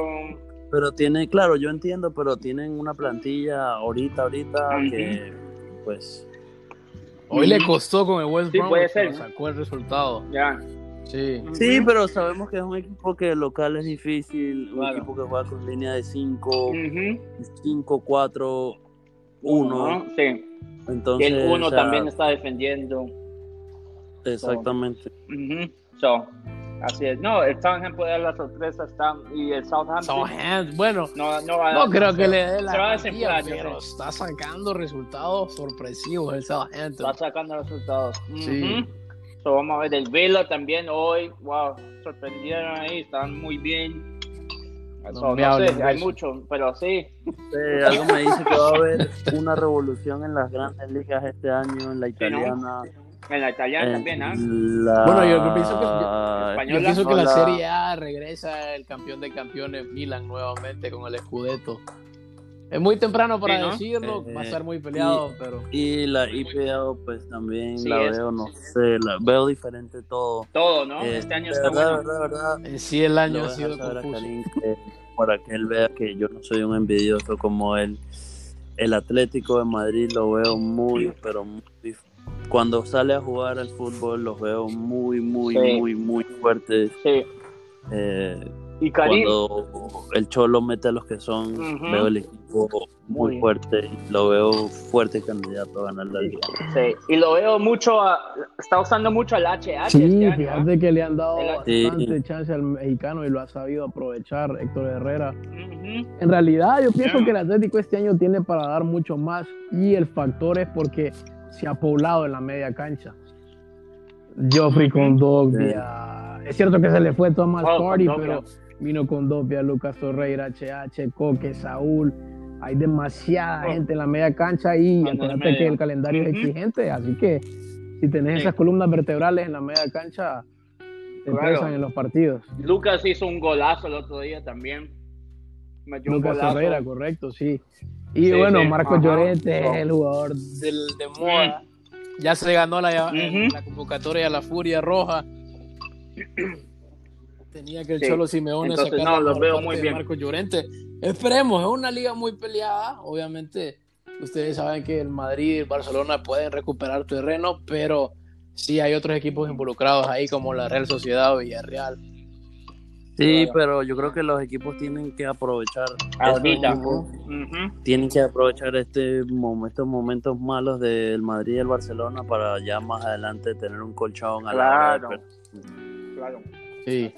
Pero 0.70 0.92
tiene, 0.92 1.29
claro, 1.29 1.57
yo 1.57 1.70
entiendo, 1.70 2.12
pero 2.12 2.37
tienen 2.37 2.72
una 2.79 2.94
plantilla 2.94 3.74
ahorita, 3.74 4.22
ahorita 4.22 4.68
que 4.90 5.33
pues 5.85 6.27
Hoy 7.34 7.46
le 7.46 7.58
costó 7.66 8.06
con 8.06 8.20
el 8.22 8.26
West 8.26 8.52
Sí, 8.52 8.58
Brom, 8.58 8.68
puede 8.70 8.88
ser. 8.88 9.14
sacó 9.14 9.48
el 9.48 9.56
resultado. 9.56 10.24
Ya. 10.30 10.58
Sí. 11.04 11.42
Sí, 11.52 11.80
pero 11.84 12.08
sabemos 12.08 12.48
que 12.50 12.56
es 12.56 12.62
un 12.62 12.76
equipo 12.76 13.14
que 13.14 13.34
local 13.34 13.76
es 13.76 13.84
difícil, 13.84 14.70
un 14.72 14.78
Claro. 14.78 14.96
equipo 14.96 15.14
que 15.16 15.22
juega 15.22 15.48
con 15.48 15.66
línea 15.66 15.92
de 15.92 16.02
5, 16.02 16.68
Ujú. 16.68 17.20
5, 17.62 18.00
4, 18.00 18.74
1. 19.42 19.84
Uno, 19.84 20.06
Sí. 20.16 20.22
Y 20.22 20.90
Entonces, 20.90 21.30
el 21.32 21.50
uno 21.50 21.66
o 21.66 21.70
sea, 21.70 21.78
también 21.78 22.08
está 22.08 22.26
defendiendo. 22.28 23.04
Exactamente. 24.24 25.10
Ujú. 25.28 25.70
So, 26.00 26.26
así 26.86 27.06
es. 27.06 27.18
No, 27.20 27.42
el 27.42 27.54
Tottenham 27.60 27.94
puede 27.96 28.10
dar 28.12 28.20
la 28.20 28.36
sorpresa. 28.36 28.84
Está, 28.84 29.14
y 29.34 29.52
el 29.52 29.64
Southampton. 29.64 30.04
Southampton, 30.28 30.76
bueno, 30.76 31.08
no, 31.16 31.40
no, 31.42 31.58
va 31.58 31.70
a 31.70 31.72
no 31.74 31.78
dar- 31.80 31.90
creo 31.90 32.14
que 32.14 32.28
le 32.28 32.36
dé 32.46 32.62
la 32.62 32.72
Se 32.72 32.78
va 32.78 32.92
a 32.92 32.98
pero 33.42 33.80
sé. 33.80 33.88
está 33.88 34.12
sacando 34.12 34.74
resultados 34.74 35.54
sorpresivos 35.54 36.34
el 36.34 36.44
Southampton. 36.44 37.10
Está 37.10 37.14
sacando 37.26 37.58
resultados. 37.58 38.16
Sí. 38.36 38.62
Ujú. 38.82 38.88
So, 39.42 39.54
vamos 39.56 39.76
a 39.76 39.78
ver 39.80 39.94
el 39.94 40.08
Villa 40.10 40.48
también 40.48 40.86
hoy. 40.88 41.30
Wow, 41.42 41.76
sorprendieron 42.02 42.80
ahí, 42.80 43.00
estaban 43.00 43.38
muy 43.38 43.58
bien. 43.58 44.18
No 45.02 45.12
So, 45.20 45.34
me 45.36 45.42
no, 45.42 45.58
sé, 45.58 45.82
hay 45.82 45.96
eso. 45.96 46.04
mucho, 46.06 46.42
pero 46.48 46.74
sí. 46.76 47.06
Sí, 47.26 47.84
algo 47.86 48.04
me 48.06 48.20
dice 48.20 48.42
que 48.42 48.56
va 48.56 48.68
a 48.68 48.74
haber 48.74 49.10
una 49.34 49.54
revolución 49.54 50.24
en 50.24 50.34
las 50.34 50.50
grandes 50.50 50.90
ligas 50.90 51.22
este 51.24 51.50
año, 51.50 51.92
en 51.92 52.00
la 52.00 52.08
italiana. 52.08 52.82
En 53.30 53.40
la 53.40 53.50
italiana 53.50 53.87
en 53.87 53.92
también, 53.94 54.22
¿ah? 54.22 54.34
la- 54.37 55.04
Bueno, 55.06 55.24
yo 55.24 55.54
pienso 55.54 55.80
que-. 55.80 55.87
Yo 55.87 56.50
Española, 56.50 56.80
pienso 56.80 57.08
que 57.08 57.14
la 57.14 57.26
Serie 57.26 57.66
A 57.66 57.96
regresa 57.96 58.74
el 58.74 58.84
campeón 58.87 59.20
de 59.20 59.30
campeones 59.32 59.87
Milan 59.87 60.28
nuevamente 60.28 60.90
con 60.90 61.12
el 61.12 61.18
Scudetto. 61.20 61.80
Es 62.70 62.80
muy 62.80 62.96
temprano 62.98 63.38
para 63.38 63.56
Sí, 63.56 63.60
¿no? 63.62 63.70
decirlo, 63.70 64.24
Eh, 64.26 64.32
va 64.34 64.40
a 64.40 64.44
estar 64.44 64.64
muy 64.64 64.78
peleado, 64.78 65.32
pero 65.38 65.62
Y 65.70 66.06
la 66.06 66.28
IPL, 66.28 66.96
pues 67.04 67.28
también 67.28 67.78
Sí, 67.78 67.88
la 67.88 68.02
es. 68.04 68.16
veo, 68.16 68.32
no 68.32 68.48
sé, 68.48 68.98
la 69.04 69.18
veo 69.20 69.46
diferente 69.46 70.02
todo. 70.02 70.46
Todo, 70.52 70.84
¿no? 70.84 71.02
Eh, 71.02 71.18
este 71.18 71.34
año 71.34 71.52
está 71.52 71.70
verdad, 71.70 71.96
bueno. 71.96 72.08
verdad, 72.10 72.20
verdad, 72.20 72.66
en 72.66 72.78
sí 72.80 73.04
el 73.04 73.16
año 73.18 73.44
ha 73.44 73.50
sido 73.50 73.78
confuso. 73.78 74.20
Que 74.60 74.76
para 75.16 75.38
que 75.38 75.54
él 75.54 75.66
vea 75.66 75.88
que 75.88 76.16
yo 76.16 76.28
no 76.28 76.42
soy 76.42 76.62
un 76.62 76.74
envidioso 76.74 77.37
como 77.38 77.76
él. 77.76 77.98
El 78.76 78.92
Atlético 78.94 79.58
de 79.60 79.64
Madrid 79.66 80.10
lo 80.12 80.32
veo 80.32 80.56
muy, 80.56 81.12
pero 81.22 81.44
muy. 81.44 81.62
Cuando 82.48 82.85
sale 82.85 83.14
a 83.14 83.20
jugar 83.20 83.59
al 83.59 83.68
fútbol, 83.70 84.24
los 84.24 84.40
veo 84.40 84.68
muy, 84.68 85.20
muy, 85.20 85.54
Sí. 85.54 85.78
muy, 85.80 85.94
muy 85.94 86.24
fuertes. 86.24 86.90
Sí. 87.02 87.22
Eh, 87.92 88.40
Y 88.80 88.90
Karim, 88.90 89.24
cuando 89.24 90.04
el 90.14 90.28
Cholo 90.28 90.61
mete 90.61 90.88
a 90.88 90.92
los 90.92 91.04
que 91.07 91.18
son, 91.20 91.54
veo 91.80 92.07
el 92.09 92.18
equipo 92.18 92.68
muy 93.09 93.33
Muy. 93.33 93.40
fuerte. 93.40 93.90
Lo 94.11 94.28
veo 94.30 94.52
fuerte 94.68 95.22
candidato 95.22 95.80
a 95.80 95.85
ganar 95.87 96.07
la 96.07 96.20
liga. 96.22 96.38
sí. 96.74 96.94
Y 97.09 97.16
lo 97.16 97.33
veo 97.35 97.59
mucho, 97.59 98.00
a- 98.00 98.18
está 98.59 98.80
usando 98.80 99.11
mucho 99.11 99.37
al 99.37 99.46
HH 99.46 99.90
Sí, 99.90 100.02
este 100.02 100.26
año, 100.26 100.37
fíjate 100.37 100.78
que 100.78 100.92
le 100.92 101.02
han 101.02 101.16
dado 101.16 101.38
El- 101.38 101.46
bastante 101.90 102.16
Sí. 102.18 102.22
chance 102.24 102.52
al 102.52 102.62
mexicano 102.62 103.24
y 103.24 103.30
lo 103.30 103.40
ha 103.40 103.48
sabido 103.48 103.85
aprovechar 103.85 104.57
Héctor 104.61 104.87
Herrera. 104.87 105.33
En 106.20 106.28
realidad, 106.28 106.83
yo 106.83 106.90
pienso 106.92 107.18
que 107.24 107.30
el 107.30 107.37
Atlético 107.37 107.78
este 107.78 107.96
año 107.98 108.16
tiene 108.16 108.40
para 108.42 108.66
dar 108.66 108.85
mucho 108.85 109.16
más 109.16 109.46
y 109.70 109.94
el 109.94 110.07
factor 110.07 110.59
es 110.59 110.68
porque 110.74 111.12
se 111.58 111.66
ha 111.68 111.74
poblado 111.74 112.26
en 112.26 112.32
la 112.32 112.40
media 112.40 112.72
cancha. 112.74 113.14
Joffrey 114.52 114.88
con 114.90 115.16
Dogbia. 115.16 116.40
Es 116.46 116.56
cierto 116.56 116.80
que 116.80 116.90
se 116.90 117.00
le 117.00 117.12
fue 117.12 117.30
Thomas 117.30 117.64
Oh, 117.66 117.78
Party, 117.84 118.06
pero 118.16 118.42
vino 118.80 119.06
con 119.06 119.28
Dogbia, 119.28 119.62
Lucas 119.62 119.96
Torreira, 119.96 120.48
HH, 120.50 121.10
Coque, 121.14 121.54
Saúl. 121.54 122.12
Hay 122.60 122.74
demasiada 122.74 123.64
Oh. 123.66 123.72
gente 123.72 123.92
en 123.92 123.98
la 123.98 124.06
media 124.06 124.34
cancha 124.34 124.76
y 124.76 125.08
acuérdate 125.08 125.56
que 125.56 125.66
el 125.66 125.78
calendario 125.78 126.22
es 126.22 126.28
exigente, 126.30 126.90
así 126.90 127.14
que 127.16 127.40
si 128.00 128.08
tenés 128.08 128.34
Sí. 128.36 128.40
esas 128.40 128.54
columnas 128.54 128.90
vertebrales 128.90 129.46
en 129.46 129.52
la 129.52 129.60
media 129.60 129.84
cancha, 129.92 130.42
te 131.24 131.30
Claro. 131.30 131.48
pesan 131.54 131.72
en 131.74 131.80
los 131.80 131.92
partidos. 131.92 132.42
Lucas 132.58 133.04
hizo 133.06 133.26
un 133.26 133.38
golazo 133.40 133.86
el 133.86 133.94
otro 133.94 134.20
día 134.20 134.42
también. 134.42 134.90
Metió 135.86 136.10
un 136.12 136.18
Lucas 136.18 136.36
golazo. 136.36 136.58
Herrera, 136.58 136.82
correcto, 136.82 137.30
sí. 137.30 137.60
Y 138.14 138.27
Sí, 138.27 138.33
bueno, 138.33 138.61
sí, 138.62 138.68
Marcos. 138.68 139.00
Llorente 139.03 139.66
es 139.66 139.74
el 139.77 139.90
jugador 139.90 140.35
del, 140.35 140.87
de 140.98 141.09
moda. 141.20 141.62
Ya 142.20 142.35
se 142.37 142.46
le 142.46 142.53
ganó 142.55 142.81
la, 142.81 143.09
Ujú. 143.09 143.53
la 143.53 143.62
convocatoria 143.62 144.29
a 144.29 144.31
la 144.31 144.40
Furia 144.42 144.81
Roja. 144.81 145.24
Tenía 147.53 147.85
que 147.85 147.94
el 147.94 148.00
Sí. 148.00 148.09
Cholo 148.09 148.27
Simeone 148.27 148.70
Entonces, 148.70 148.98
sacar 148.98 149.05
no, 149.14 149.20
mejor 149.20 149.40
veo 149.40 149.61
muy 149.61 149.77
de 149.77 149.83
bien. 149.83 149.94
Marcos 149.94 150.18
Llorente. 150.18 150.64
Esperemos, 151.03 151.61
es 151.62 151.68
una 151.68 151.90
liga 151.90 152.14
muy 152.14 152.33
peleada. 152.37 153.00
Obviamente, 153.03 153.79
ustedes 154.20 154.57
saben 154.57 154.83
que 154.85 155.00
el 155.00 155.09
Madrid 155.09 155.55
y 155.55 155.59
el 155.59 155.64
Barcelona 155.66 156.22
pueden 156.22 156.50
recuperar 156.53 157.05
terreno, 157.07 157.61
pero 157.66 158.12
sí 158.55 158.81
hay 158.81 158.94
otros 158.94 159.16
equipos 159.16 159.48
involucrados 159.50 160.07
ahí, 160.09 160.27
como 160.29 160.55
la 160.55 160.68
Real 160.68 160.87
Sociedad 160.87 161.35
o 161.35 161.38
Villarreal. 161.38 161.98
Sí, 163.16 163.44
Claro. 163.44 163.53
pero 163.55 163.83
yo 163.85 163.96
creo 163.96 164.12
que 164.12 164.22
los 164.22 164.40
equipos 164.42 164.77
tienen 164.77 165.14
que 165.14 165.24
aprovechar. 165.27 165.87
Ahorita. 166.18 166.74
Ujú. 166.74 167.83
Tienen 167.85 168.09
que 168.09 168.20
aprovechar 168.20 168.74
este 168.77 169.20
estos 169.20 169.87
momentos 169.87 170.38
malos 170.40 170.81
del 170.81 171.22
Madrid 171.22 171.55
y 171.55 171.59
el 171.59 171.66
Barcelona 171.68 172.22
para 172.24 172.59
ya 172.64 172.81
más 172.81 173.05
adelante 173.05 173.55
tener 173.55 173.81
un 173.83 173.92
colchón 173.92 174.46
a 174.48 174.53
la 174.53 174.68
hora 174.68 174.92
de 174.94 174.98
Claro. 175.00 175.22
Claro. 176.16 176.42
Sí. 176.85 177.12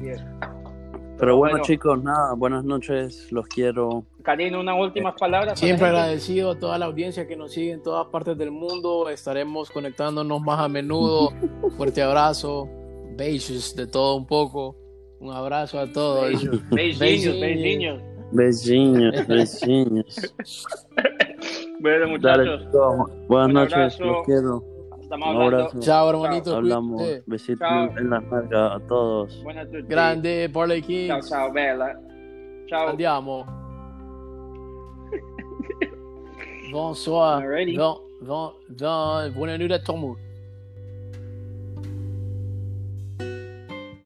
Pero 1.18 1.36
bueno, 1.38 1.52
Bueno. 1.54 1.64
chicos, 1.64 2.02
nada, 2.02 2.34
buenas 2.34 2.62
noches, 2.62 3.32
los 3.32 3.46
quiero. 3.46 4.04
Karim, 4.22 4.54
unas 4.58 4.78
últimas 4.78 5.14
palabras. 5.18 5.54
para 5.54 5.56
Siempre 5.56 5.86
agradecido 5.86 6.50
a 6.50 6.58
toda 6.58 6.76
la 6.78 6.84
audiencia 6.86 7.26
que 7.26 7.36
nos 7.36 7.52
sigue 7.52 7.72
en 7.72 7.82
todas 7.82 8.06
partes 8.08 8.36
del 8.36 8.50
mundo. 8.50 9.08
Estaremos 9.08 9.70
conectándonos 9.70 10.42
más 10.42 10.60
a 10.60 10.68
menudo. 10.68 11.30
Fuerte 11.78 12.02
abrazo. 12.02 12.68
Besos 13.16 13.74
de 13.74 13.86
todo 13.86 14.16
un 14.16 14.26
poco. 14.26 14.76
Un 15.20 15.32
abrazo 15.32 15.78
a 15.78 15.86
todos. 15.90 16.24
Beijinhos, 16.30 16.68
Beijinhos. 16.70 17.40
beijinhos. 17.40 18.02
Besiños, 18.32 19.26
besiños. 19.28 20.34
Bueno, 21.80 22.18
Dale, 22.20 22.44
muchachos, 22.44 22.64
chicos, 22.66 23.10
buenas 23.28 23.52
noches, 23.52 24.00
los 24.00 24.26
quiero. 24.26 24.64
estamos 25.00 25.28
Un 25.28 25.34
hablando. 25.36 25.56
abrazo. 25.58 25.80
Chao, 25.80 26.10
hermanitos. 26.10 26.54
Hablamos, 26.54 27.02
besitos 27.26 27.60
Chao. 27.68 27.98
en 27.98 28.10
las 28.10 28.22
nalgas 28.24 28.72
a 28.72 28.80
todos. 28.86 29.42
Buenas 29.44 29.66
noches. 29.68 29.88
Grande, 29.88 30.50
Parley 30.52 30.80
Ciao, 30.80 30.88
Kings. 30.88 31.28
ciao, 31.28 31.52
bella. 31.52 32.00
Ciao. 32.68 32.88
Andiamo. 32.88 33.46
Bonsoir. 36.72 37.44
Bon, 37.76 38.00
bon, 38.22 38.52
bon, 38.68 39.32
buona 39.34 39.56
tout 39.56 39.92
le 39.92 39.98
monde. 39.98 40.16